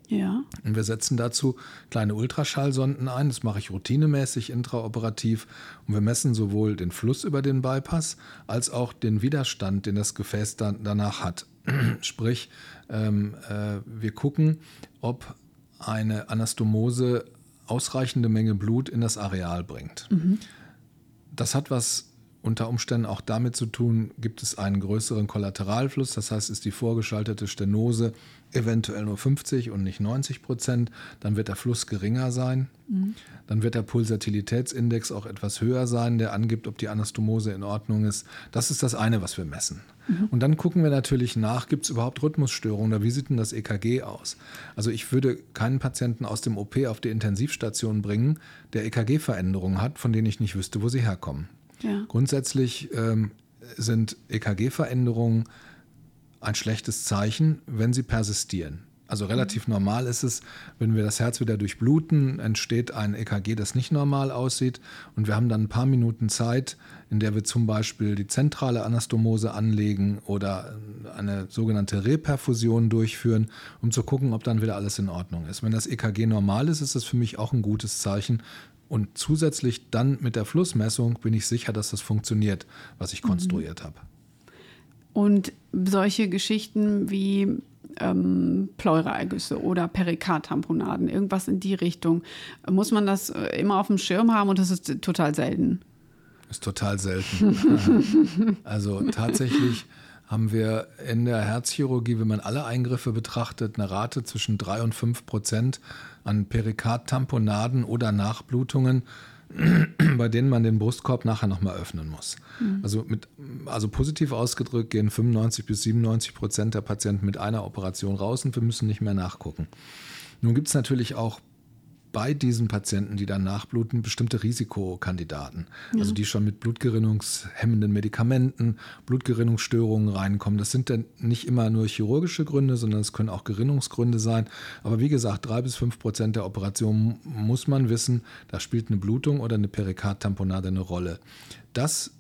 Ja. 0.08 0.44
Und 0.64 0.76
wir 0.76 0.84
setzen 0.84 1.18
dazu 1.18 1.58
kleine 1.90 2.16
Ultraschallsonden 2.16 3.08
ein. 3.10 3.28
Das 3.28 3.44
mache 3.44 3.60
ich 3.60 3.72
routinemäßig 3.72 4.50
intraoperativ. 4.50 5.48
Und 5.86 5.94
wir 5.94 6.02
messen 6.02 6.34
sowohl 6.34 6.76
den 6.76 6.92
Fluss 6.92 7.24
über 7.24 7.42
den 7.42 7.62
Bypass 7.62 8.18
als 8.48 8.70
auch 8.70 8.94
den 8.94 9.22
Widerstand, 9.22 9.86
den 9.86 9.96
das 9.96 10.16
Gefäß 10.16 10.56
dann 10.56 10.84
danach 10.84 11.24
hat. 11.24 11.46
Sprich, 12.02 12.50
ähm, 12.90 13.36
äh, 13.50 13.80
wir 13.86 14.12
gucken, 14.14 14.60
ob 15.02 15.36
eine 15.80 16.30
Anastomose 16.30 17.26
ausreichende 17.68 18.30
Menge 18.30 18.56
Blut 18.56 18.90
in 18.90 19.02
das 19.02 19.18
Areal 19.18 19.64
bringt. 19.64 20.08
Mhm. 20.10 20.40
Das 21.36 21.56
hat 21.56 21.70
was 21.70 22.14
unter 22.48 22.70
Umständen 22.70 23.06
auch 23.06 23.22
damit 23.22 23.56
zu 23.56 23.68
tun, 23.68 24.12
gibt 24.18 24.42
es 24.42 24.58
einen 24.58 24.80
größeren 24.80 25.28
Kollateralfluss, 25.28 26.14
das 26.14 26.32
heißt, 26.32 26.50
ist 26.50 26.66
die 26.66 26.72
vorgeschaltete 26.72 27.48
Stenose 27.48 28.14
eventuell 28.54 29.06
nur 29.06 29.18
50 29.18 29.72
und 29.72 29.84
nicht 29.84 30.00
90 30.00 30.42
Prozent, 30.42 30.92
dann 31.20 31.36
wird 31.36 31.50
der 31.50 31.56
Fluss 31.56 31.86
geringer 31.88 32.32
sein. 32.32 32.68
Mhm. 32.88 33.16
Dann 33.48 33.62
wird 33.62 33.76
der 33.76 33.82
Pulsatilitätsindex 33.82 35.12
auch 35.12 35.26
etwas 35.26 35.62
höher 35.62 35.88
sein, 35.88 36.18
der 36.18 36.34
angibt, 36.34 36.68
ob 36.68 36.78
die 36.78 36.88
Anastomose 36.88 37.52
in 37.52 37.64
Ordnung 37.64 38.06
ist. 38.06 38.26
Das 38.52 38.72
ist 38.72 38.84
das 38.84 38.96
eine, 38.96 39.22
was 39.22 39.38
wir 39.38 39.46
messen. 39.46 39.82
Mhm. 40.08 40.28
Und 40.32 40.40
dann 40.42 40.56
gucken 40.58 40.84
wir 40.84 40.90
natürlich 40.90 41.36
nach, 41.36 41.68
gibt 41.68 41.84
es 41.84 41.90
überhaupt 41.90 42.24
Rhythmusstörungen 42.24 42.94
oder 42.94 43.04
wie 43.04 43.12
sieht 43.12 43.30
denn 43.30 43.38
das 43.38 43.54
EKG 43.54 44.04
aus? 44.04 44.38
Also 44.76 44.92
ich 44.92 45.12
würde 45.12 45.38
keinen 45.54 45.80
Patienten 45.80 46.26
aus 46.26 46.42
dem 46.42 46.58
OP 46.58 46.78
auf 46.86 47.02
die 47.02 47.10
Intensivstation 47.10 48.02
bringen, 48.02 48.40
der 48.74 48.86
EKG-Veränderungen 48.86 49.82
hat, 49.82 50.00
von 50.00 50.14
denen 50.14 50.28
ich 50.28 50.40
nicht 50.40 50.56
wüsste, 50.56 50.82
wo 50.82 50.90
sie 50.90 51.02
herkommen. 51.02 51.50
Ja. 51.82 52.06
Grundsätzlich 52.08 52.90
ähm, 52.94 53.32
sind 53.76 54.18
EKG-Veränderungen 54.30 55.46
ein 56.40 56.56
schlechtes 56.56 57.06
Zeichen, 57.06 57.62
wenn 57.66 57.94
sie 57.94 58.04
persistieren. 58.04 58.87
Also 59.08 59.26
relativ 59.26 59.68
mhm. 59.68 59.76
normal 59.76 60.08
ist 60.08 60.24
es, 60.24 60.42
wenn 60.80 60.96
wir 60.96 61.04
das 61.04 61.20
Herz 61.20 61.40
wieder 61.40 61.58
durchbluten, 61.58 62.40
entsteht 62.40 62.92
ein 62.92 63.14
EKG, 63.14 63.56
das 63.56 63.76
nicht 63.76 63.92
normal 63.92 64.32
aussieht. 64.32 64.82
Und 65.16 65.28
wir 65.28 65.36
haben 65.36 65.50
dann 65.50 65.64
ein 65.64 65.70
paar 65.70 65.86
Minuten 65.86 66.30
Zeit, 66.30 66.78
in 67.10 67.20
der 67.20 67.34
wir 67.34 67.44
zum 67.44 67.68
Beispiel 67.68 68.16
die 68.16 68.28
zentrale 68.28 68.84
Anastomose 68.84 69.54
anlegen 69.54 70.20
oder 70.26 70.78
eine 71.16 71.48
sogenannte 71.50 72.06
Reperfusion 72.06 72.90
durchführen, 72.90 73.50
um 73.82 73.92
zu 73.92 74.04
gucken, 74.04 74.34
ob 74.34 74.44
dann 74.44 74.62
wieder 74.62 74.76
alles 74.76 75.00
in 75.00 75.10
Ordnung 75.10 75.48
ist. 75.48 75.64
Wenn 75.64 75.72
das 75.72 75.88
EKG 75.88 76.26
normal 76.26 76.68
ist, 76.68 76.82
ist 76.82 76.96
das 76.96 77.04
für 77.04 77.18
mich 77.18 77.40
auch 77.40 77.54
ein 77.54 77.62
gutes 77.62 78.00
Zeichen, 78.00 78.42
und 78.90 79.18
zusätzlich 79.18 79.90
dann 79.90 80.18
mit 80.22 80.36
der 80.36 80.46
Flussmessung 80.46 81.20
bin 81.22 81.34
ich 81.34 81.46
sicher, 81.46 81.74
dass 81.74 81.92
das 81.92 82.02
funktioniert, 82.02 82.66
was 82.98 83.14
ich 83.14 83.24
mhm. 83.24 83.30
konstruiert 83.30 83.84
habe. 83.84 83.96
Und 85.14 85.52
solche 85.74 86.30
Geschichten 86.30 87.10
wie 87.10 87.58
ähm, 88.00 88.70
Pleuraergüsse 88.78 89.62
oder 89.62 89.88
Perikardtamponaden, 89.88 91.08
irgendwas 91.10 91.48
in 91.48 91.60
die 91.60 91.74
Richtung, 91.74 92.24
muss 92.70 92.92
man 92.92 93.06
das 93.06 93.30
äh, 93.30 93.60
immer 93.60 93.80
auf 93.80 93.88
dem 93.88 93.98
Schirm 93.98 94.34
haben 94.34 94.50
und 94.50 94.60
das 94.60 94.72
ist 94.72 95.02
total 95.02 95.36
selten. 95.36 95.82
Ist 96.50 96.64
total 96.64 96.98
selten. 97.00 98.58
also 98.64 99.02
tatsächlich 99.12 99.86
haben 100.28 100.52
wir 100.52 100.88
in 101.10 101.26
der 101.26 101.42
Herzchirurgie, 101.42 102.20
wenn 102.20 102.28
man 102.28 102.42
alle 102.42 102.66
Eingriffe 102.66 103.14
betrachtet, 103.14 103.78
eine 103.78 103.90
Rate 103.90 104.24
zwischen 104.24 104.58
3 104.58 104.82
und 104.84 104.94
5 104.94 105.26
Prozent 105.26 105.80
an 106.24 106.46
Perikardtamponaden 106.46 107.84
oder 107.84 108.12
Nachblutungen, 108.12 109.04
bei 110.18 110.30
denen 110.30 110.50
man 110.50 110.64
den 110.64 110.80
Brustkorb 110.80 111.26
nachher 111.26 111.48
nochmal 111.48 111.76
öffnen 111.78 112.10
muss. 112.10 112.36
Mhm. 112.60 112.80
Also, 112.84 113.06
mit, 113.08 113.28
also 113.66 113.88
positiv 113.88 114.32
ausgedrückt 114.32 114.90
gehen 114.90 115.10
95 115.10 115.66
bis 115.66 115.84
97 115.84 116.34
Prozent 116.34 116.76
der 116.76 116.82
Patienten 116.82 117.26
mit 117.26 117.38
einer 117.38 117.66
Operation 117.66 118.16
raus 118.16 118.46
und 118.46 118.56
wir 118.56 118.64
müssen 118.64 118.88
nicht 118.88 119.02
mehr 119.02 119.14
nachgucken. 119.14 119.68
Nun 120.42 120.54
gibt 120.54 120.68
es 120.68 120.74
natürlich 120.74 121.16
auch 121.16 121.40
bei 122.18 122.34
diesen 122.34 122.68
Patienten, 122.68 123.16
die 123.16 123.28
dann 123.28 123.44
nachbluten, 123.44 124.02
bestimmte 124.02 124.42
Risikokandidaten. 124.42 125.68
Ja. 125.94 126.00
Also 126.00 126.16
die 126.16 126.26
schon 126.26 126.44
mit 126.44 126.60
blutgerinnungshemmenden 126.60 127.94
Medikamenten, 127.94 128.78
Blutgerinnungsstörungen 129.06 130.10
reinkommen. 130.10 130.58
Das 130.58 130.72
sind 130.72 130.90
dann 130.90 131.06
nicht 131.20 131.48
immer 131.48 131.70
nur 131.70 131.86
chirurgische 131.86 132.44
Gründe, 132.44 132.76
sondern 132.76 133.02
es 133.02 133.14
können 133.14 133.30
auch 133.30 133.44
Gerinnungsgründe 133.44 134.18
sein. 134.18 134.50
Aber 134.82 135.00
wie 135.00 135.10
gesagt, 135.10 135.46
drei 135.46 135.62
bis 135.62 135.76
fünf 135.76 136.00
Prozent 136.00 136.36
der 136.36 136.48
Operationen 136.48 137.20
muss 137.24 137.68
man 137.68 137.88
wissen, 137.88 138.24
da 138.48 138.60
spielt 138.60 138.90
eine 138.90 138.98
Blutung 138.98 139.40
oder 139.40 139.54
eine 139.54 139.68
Perikardtamponade 139.68 140.70
eine 140.70 140.80
Rolle. 140.80 141.20
Das 141.74 142.16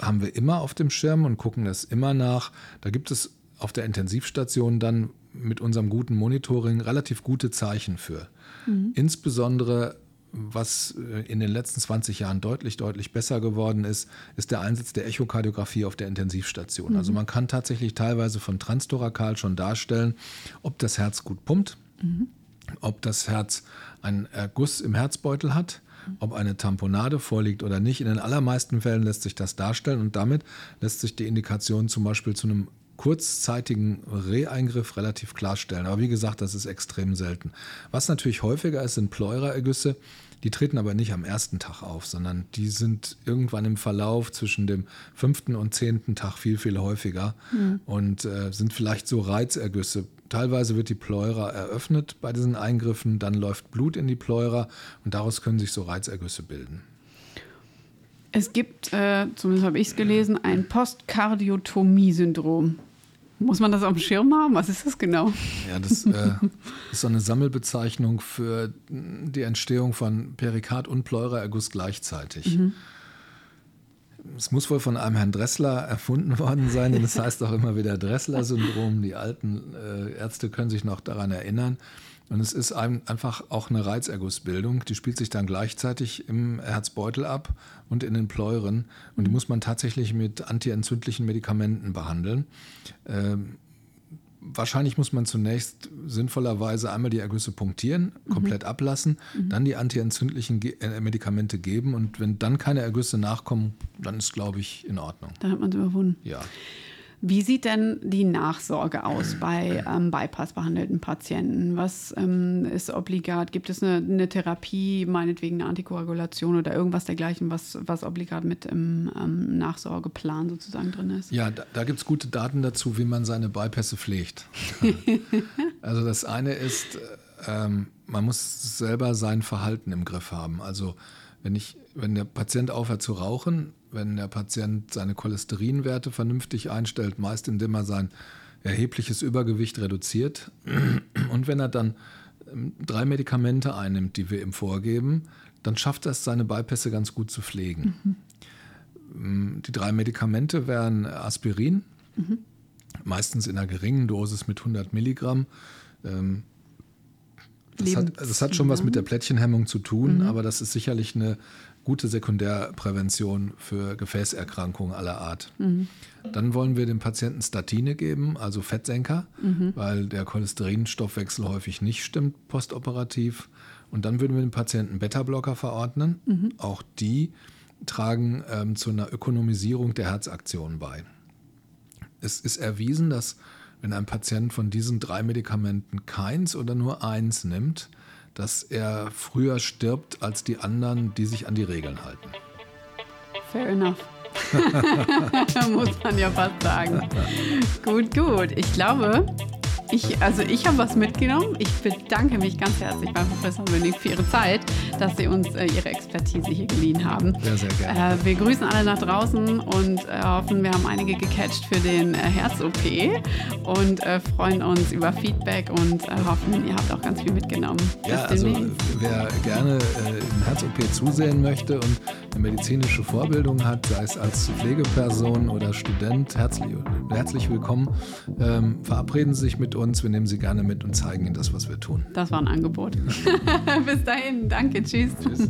haben 0.00 0.22
wir 0.22 0.34
immer 0.34 0.62
auf 0.62 0.72
dem 0.72 0.88
Schirm 0.88 1.26
und 1.26 1.36
gucken 1.36 1.66
das 1.66 1.84
immer 1.84 2.14
nach. 2.14 2.50
Da 2.80 2.88
gibt 2.88 3.10
es 3.10 3.34
auf 3.64 3.72
der 3.72 3.86
Intensivstation 3.86 4.78
dann 4.78 5.08
mit 5.32 5.62
unserem 5.62 5.88
guten 5.88 6.14
Monitoring 6.14 6.82
relativ 6.82 7.22
gute 7.22 7.50
Zeichen 7.50 7.96
für. 7.96 8.28
Mhm. 8.66 8.92
Insbesondere 8.94 9.96
was 10.32 10.94
äh, 10.98 11.20
in 11.22 11.40
den 11.40 11.50
letzten 11.50 11.80
20 11.80 12.18
Jahren 12.18 12.42
deutlich, 12.42 12.76
deutlich 12.76 13.12
besser 13.12 13.40
geworden 13.40 13.84
ist, 13.84 14.10
ist 14.36 14.50
der 14.50 14.60
Einsatz 14.60 14.92
der 14.92 15.06
Echokardiographie 15.06 15.86
auf 15.86 15.96
der 15.96 16.08
Intensivstation. 16.08 16.92
Mhm. 16.92 16.98
Also 16.98 17.12
man 17.12 17.24
kann 17.24 17.48
tatsächlich 17.48 17.94
teilweise 17.94 18.38
von 18.38 18.58
Transtorakal 18.58 19.38
schon 19.38 19.56
darstellen, 19.56 20.14
ob 20.62 20.78
das 20.78 20.98
Herz 20.98 21.24
gut 21.24 21.44
pumpt, 21.46 21.78
mhm. 22.02 22.28
ob 22.80 23.00
das 23.00 23.28
Herz 23.28 23.62
einen 24.02 24.26
Erguss 24.26 24.82
im 24.82 24.94
Herzbeutel 24.94 25.54
hat, 25.54 25.80
ob 26.18 26.34
eine 26.34 26.58
Tamponade 26.58 27.18
vorliegt 27.18 27.62
oder 27.62 27.80
nicht. 27.80 28.02
In 28.02 28.08
den 28.08 28.18
allermeisten 28.18 28.82
Fällen 28.82 29.04
lässt 29.04 29.22
sich 29.22 29.34
das 29.34 29.56
darstellen 29.56 30.00
und 30.00 30.16
damit 30.16 30.44
lässt 30.82 31.00
sich 31.00 31.16
die 31.16 31.26
Indikation 31.26 31.88
zum 31.88 32.04
Beispiel 32.04 32.36
zu 32.36 32.46
einem 32.46 32.68
kurzzeitigen 32.96 34.02
Reheingriff 34.06 34.96
relativ 34.96 35.34
klarstellen. 35.34 35.86
Aber 35.86 36.00
wie 36.00 36.08
gesagt, 36.08 36.40
das 36.40 36.54
ist 36.54 36.66
extrem 36.66 37.14
selten. 37.14 37.52
Was 37.90 38.08
natürlich 38.08 38.42
häufiger 38.42 38.82
ist, 38.82 38.94
sind 38.94 39.10
Pleuraergüsse. 39.10 39.96
Die 40.44 40.50
treten 40.50 40.76
aber 40.76 40.92
nicht 40.92 41.12
am 41.14 41.24
ersten 41.24 41.58
Tag 41.58 41.82
auf, 41.82 42.04
sondern 42.04 42.44
die 42.54 42.68
sind 42.68 43.16
irgendwann 43.24 43.64
im 43.64 43.78
Verlauf 43.78 44.30
zwischen 44.30 44.66
dem 44.66 44.86
fünften 45.14 45.56
und 45.56 45.74
zehnten 45.74 46.14
Tag 46.16 46.36
viel, 46.36 46.58
viel 46.58 46.78
häufiger 46.78 47.34
mhm. 47.50 47.80
und 47.86 48.26
äh, 48.26 48.52
sind 48.52 48.74
vielleicht 48.74 49.08
so 49.08 49.20
Reizergüsse. 49.20 50.04
Teilweise 50.28 50.76
wird 50.76 50.90
die 50.90 50.94
Pleura 50.94 51.48
eröffnet 51.48 52.16
bei 52.20 52.32
diesen 52.32 52.56
Eingriffen, 52.56 53.18
dann 53.18 53.34
läuft 53.34 53.70
Blut 53.70 53.96
in 53.96 54.06
die 54.06 54.16
Pleura 54.16 54.68
und 55.04 55.14
daraus 55.14 55.40
können 55.40 55.58
sich 55.58 55.72
so 55.72 55.82
Reizergüsse 55.82 56.42
bilden. 56.42 56.82
Es 58.34 58.52
gibt, 58.52 58.92
äh, 58.92 59.28
zumindest 59.36 59.64
habe 59.64 59.78
ich 59.78 59.88
es 59.88 59.96
gelesen, 59.96 60.38
ein 60.42 60.68
Postkardiotomie-Syndrom. 60.68 62.80
Muss 63.38 63.60
man 63.60 63.70
das 63.70 63.84
auf 63.84 63.92
dem 63.92 64.00
Schirm 64.00 64.34
haben? 64.34 64.54
Was 64.54 64.68
ist 64.68 64.84
das 64.86 64.98
genau? 64.98 65.32
Ja, 65.68 65.78
das 65.78 66.04
äh, 66.04 66.32
ist 66.92 67.02
so 67.02 67.06
eine 67.06 67.20
Sammelbezeichnung 67.20 68.20
für 68.20 68.74
die 68.88 69.42
Entstehung 69.42 69.92
von 69.92 70.34
Perikard 70.36 70.88
und 70.88 71.04
Pleuraerguss 71.04 71.70
gleichzeitig. 71.70 72.58
Mhm. 72.58 72.72
Es 74.36 74.50
muss 74.50 74.68
wohl 74.68 74.80
von 74.80 74.96
einem 74.96 75.14
Herrn 75.14 75.30
Dressler 75.30 75.82
erfunden 75.82 76.36
worden 76.38 76.70
sein, 76.70 76.90
denn 76.92 77.04
es 77.04 77.16
heißt 77.18 77.42
auch 77.44 77.52
immer 77.52 77.76
wieder 77.76 77.98
Dressler-Syndrom. 77.98 79.02
Die 79.02 79.14
alten 79.14 79.74
äh, 79.74 80.10
Ärzte 80.12 80.50
können 80.50 80.70
sich 80.70 80.82
noch 80.82 81.00
daran 81.00 81.30
erinnern. 81.30 81.76
Und 82.30 82.40
es 82.40 82.52
ist 82.52 82.72
einfach 82.72 83.44
auch 83.50 83.70
eine 83.70 83.84
Reizergussbildung, 83.84 84.84
die 84.86 84.94
spielt 84.94 85.18
sich 85.18 85.30
dann 85.30 85.46
gleichzeitig 85.46 86.28
im 86.28 86.58
Herzbeutel 86.60 87.26
ab 87.26 87.50
und 87.90 88.02
in 88.02 88.14
den 88.14 88.28
Pleuren. 88.28 88.86
Und 89.16 89.26
die 89.26 89.30
muss 89.30 89.48
man 89.48 89.60
tatsächlich 89.60 90.14
mit 90.14 90.42
antientzündlichen 90.42 91.26
Medikamenten 91.26 91.92
behandeln. 91.92 92.46
Ähm, 93.06 93.56
wahrscheinlich 94.40 94.98
muss 94.98 95.12
man 95.12 95.26
zunächst 95.26 95.90
sinnvollerweise 96.06 96.92
einmal 96.92 97.10
die 97.10 97.18
Ergüsse 97.18 97.52
punktieren, 97.52 98.12
mhm. 98.24 98.32
komplett 98.32 98.62
mhm. 98.62 98.68
ablassen, 98.68 99.18
mhm. 99.36 99.48
dann 99.48 99.64
die 99.64 99.76
antientzündlichen 99.76 100.60
äh, 100.80 101.00
Medikamente 101.00 101.58
geben. 101.58 101.94
Und 101.94 102.20
wenn 102.20 102.38
dann 102.38 102.58
keine 102.58 102.80
Ergüsse 102.80 103.18
nachkommen, 103.18 103.74
dann 103.98 104.18
ist, 104.18 104.32
glaube 104.32 104.60
ich, 104.60 104.86
in 104.86 104.98
Ordnung. 104.98 105.32
Dann 105.40 105.52
hat 105.52 105.60
man 105.60 105.70
es 105.70 105.76
überwunden. 105.76 106.16
Ja. 106.22 106.40
Wie 107.26 107.40
sieht 107.40 107.64
denn 107.64 108.00
die 108.02 108.24
Nachsorge 108.24 109.02
aus 109.02 109.36
bei 109.40 109.82
ähm, 109.88 110.10
Bypass-behandelten 110.10 111.00
Patienten? 111.00 111.74
Was 111.74 112.12
ähm, 112.18 112.66
ist 112.66 112.90
obligat? 112.90 113.50
Gibt 113.50 113.70
es 113.70 113.82
eine, 113.82 113.96
eine, 113.96 114.28
Therapie, 114.28 115.06
meinetwegen 115.06 115.62
eine 115.62 115.70
Antikoagulation 115.70 116.54
oder 116.54 116.74
irgendwas 116.74 117.06
dergleichen, 117.06 117.50
was, 117.50 117.78
was 117.80 118.04
obligat 118.04 118.44
mit 118.44 118.66
im 118.66 119.10
ähm, 119.18 119.56
Nachsorgeplan 119.56 120.50
sozusagen 120.50 120.92
drin 120.92 121.08
ist? 121.08 121.32
Ja, 121.32 121.50
da, 121.50 121.64
da 121.72 121.84
gibt 121.84 122.00
es 122.00 122.04
gute 122.04 122.28
Daten 122.28 122.60
dazu, 122.60 122.98
wie 122.98 123.06
man 123.06 123.24
seine 123.24 123.48
Bypässe 123.48 123.96
pflegt. 123.96 124.44
also 125.80 126.04
das 126.04 126.26
eine 126.26 126.52
ist, 126.52 126.98
ähm, 127.46 127.86
man 128.04 128.26
muss 128.26 128.76
selber 128.76 129.14
sein 129.14 129.40
Verhalten 129.40 129.92
im 129.92 130.04
Griff 130.04 130.30
haben. 130.30 130.60
Also 130.60 130.94
wenn, 131.42 131.54
ich, 131.54 131.78
wenn 131.94 132.14
der 132.14 132.24
Patient 132.24 132.70
aufhört 132.70 133.02
zu 133.02 133.12
rauchen, 133.12 133.72
wenn 133.90 134.16
der 134.16 134.28
Patient 134.28 134.92
seine 134.92 135.14
Cholesterinwerte 135.14 136.10
vernünftig 136.10 136.70
einstellt, 136.70 137.18
meist 137.18 137.48
indem 137.48 137.74
er 137.74 137.84
sein 137.84 138.10
erhebliches 138.62 139.22
Übergewicht 139.22 139.78
reduziert. 139.78 140.50
Und 141.30 141.46
wenn 141.46 141.60
er 141.60 141.68
dann 141.68 141.94
ähm, 142.50 142.72
drei 142.84 143.04
Medikamente 143.04 143.74
einnimmt, 143.74 144.16
die 144.16 144.30
wir 144.30 144.42
ihm 144.42 144.52
vorgeben, 144.52 145.22
dann 145.62 145.76
schafft 145.76 146.06
er 146.06 146.12
es, 146.12 146.24
seine 146.24 146.44
Bypässe 146.44 146.90
ganz 146.90 147.14
gut 147.14 147.30
zu 147.30 147.40
pflegen. 147.40 147.94
Mhm. 148.02 148.16
Ähm, 149.14 149.62
die 149.66 149.72
drei 149.72 149.92
Medikamente 149.92 150.66
wären 150.66 151.06
Aspirin, 151.06 151.84
mhm. 152.16 152.38
meistens 153.04 153.46
in 153.46 153.56
einer 153.56 153.66
geringen 153.66 154.08
Dosis 154.08 154.48
mit 154.48 154.60
100 154.60 154.92
Milligramm. 154.92 155.46
Ähm, 156.04 156.42
das 157.76 157.96
hat, 157.96 158.20
das 158.20 158.40
hat, 158.40 158.54
schon 158.54 158.68
was 158.68 158.84
mit 158.84 158.94
der 158.94 159.02
Plättchenhemmung 159.02 159.66
zu 159.66 159.80
tun, 159.80 160.18
mhm. 160.18 160.26
aber 160.26 160.42
das 160.42 160.60
ist 160.60 160.72
sicherlich 160.72 161.16
eine 161.16 161.38
gute 161.84 162.08
Sekundärprävention 162.08 163.52
für 163.58 163.96
Gefäßerkrankungen 163.96 164.94
aller 164.94 165.18
Art. 165.18 165.52
Mhm. 165.58 165.88
Dann 166.32 166.54
wollen 166.54 166.76
wir 166.76 166.86
dem 166.86 166.98
Patienten 166.98 167.42
Statine 167.42 167.94
geben, 167.94 168.36
also 168.36 168.62
Fettsenker, 168.62 169.26
mhm. 169.40 169.72
weil 169.74 170.06
der 170.06 170.24
Cholesterinstoffwechsel 170.24 171.46
häufig 171.46 171.82
nicht 171.82 172.04
stimmt 172.04 172.48
postoperativ. 172.48 173.48
Und 173.90 174.04
dann 174.04 174.20
würden 174.20 174.34
wir 174.34 174.40
dem 174.40 174.50
Patienten 174.50 174.98
Beta-Blocker 174.98 175.54
verordnen. 175.54 176.20
Mhm. 176.26 176.54
Auch 176.56 176.82
die 176.98 177.32
tragen 177.86 178.42
ähm, 178.50 178.76
zu 178.76 178.90
einer 178.90 179.12
Ökonomisierung 179.12 179.94
der 179.94 180.06
Herzaktion 180.06 180.78
bei. 180.78 181.04
Es 182.20 182.40
ist 182.40 182.56
erwiesen, 182.56 183.10
dass 183.10 183.36
wenn 183.82 183.92
ein 183.92 184.06
Patient 184.06 184.52
von 184.52 184.70
diesen 184.70 184.98
drei 184.98 185.22
Medikamenten 185.22 186.06
keins 186.06 186.56
oder 186.56 186.74
nur 186.74 187.04
eins 187.04 187.44
nimmt, 187.44 187.90
dass 188.34 188.62
er 188.64 189.10
früher 189.12 189.58
stirbt 189.58 190.22
als 190.22 190.44
die 190.44 190.58
anderen, 190.58 191.14
die 191.14 191.26
sich 191.26 191.48
an 191.48 191.54
die 191.54 191.62
Regeln 191.62 192.04
halten. 192.04 192.30
Fair 193.52 193.68
enough. 193.68 193.96
Muss 195.70 195.90
man 196.02 196.18
ja 196.18 196.30
fast 196.30 196.60
sagen. 196.62 197.08
gut, 197.84 198.12
gut. 198.12 198.50
Ich 198.56 198.72
glaube, 198.72 199.24
ich, 199.90 200.20
also 200.22 200.42
ich 200.42 200.66
habe 200.66 200.78
was 200.78 200.96
mitgenommen. 200.96 201.56
Ich 201.58 201.70
bedanke 201.82 202.38
mich 202.38 202.58
ganz 202.58 202.80
herzlich 202.80 203.12
beim 203.12 203.28
Professor 203.28 203.64
Münnig 203.70 203.96
für 203.98 204.10
Ihre 204.10 204.28
Zeit, 204.30 204.60
dass 204.98 205.16
Sie 205.16 205.26
uns 205.26 205.54
äh, 205.54 205.66
Ihre 205.66 205.90
Expertise 205.90 206.50
hier 206.50 206.66
geliehen 206.66 207.04
haben. 207.04 207.34
Ja, 207.44 207.56
sehr 207.56 207.68
gerne. 207.70 208.14
Äh, 208.14 208.24
wir 208.24 208.34
grüßen 208.34 208.64
alle 208.64 208.84
nach 208.84 208.98
draußen 208.98 209.60
und 209.60 210.08
äh, 210.08 210.22
hoffen, 210.22 210.62
wir 210.62 210.70
haben 210.70 210.86
einige 210.86 211.14
gecatcht 211.14 211.64
für 211.66 211.80
den 211.80 212.14
äh, 212.14 212.18
Herz-OP 212.18 212.74
und 213.64 214.02
äh, 214.04 214.20
freuen 214.36 214.62
uns 214.62 214.92
über 214.92 215.12
Feedback 215.12 215.70
und 215.70 216.02
äh, 216.08 216.12
hoffen, 216.26 216.66
ihr 216.66 216.74
habt 216.74 216.92
auch 216.92 217.00
ganz 217.00 217.20
viel 217.20 217.32
mitgenommen. 217.32 217.80
Ja, 218.08 218.24
also 218.24 218.48
wer 218.98 219.28
gerne 219.42 219.78
im 220.08 220.44
Herz-OP 220.44 220.92
zusehen 220.92 221.42
möchte 221.42 221.74
und 221.76 222.00
eine 222.32 222.50
medizinische 222.50 223.04
Vorbildung 223.04 223.64
hat, 223.64 223.86
sei 223.86 224.02
es 224.02 224.16
als 224.16 224.48
Pflegeperson 224.58 225.48
oder 225.48 225.72
Student, 225.72 226.36
herzlich, 226.36 226.74
herzlich 227.10 227.50
willkommen. 227.50 227.88
Ähm, 228.40 228.78
verabreden 228.82 229.34
Sie 229.34 229.42
sich 229.42 229.58
mit 229.74 229.82
uns, 229.82 230.02
wir 230.04 230.10
nehmen 230.10 230.26
Sie 230.26 230.38
gerne 230.38 230.62
mit 230.62 230.84
und 230.84 230.94
zeigen 230.94 231.26
Ihnen 231.26 231.34
das, 231.34 231.52
was 231.52 231.68
wir 231.68 231.80
tun. 231.80 232.06
Das 232.12 232.30
war 232.30 232.38
ein 232.38 232.46
Angebot. 232.46 232.96
Bis 233.86 234.04
dahin, 234.04 234.48
danke, 234.48 234.82
tschüss. 234.82 235.12
Tschüss. 235.20 235.48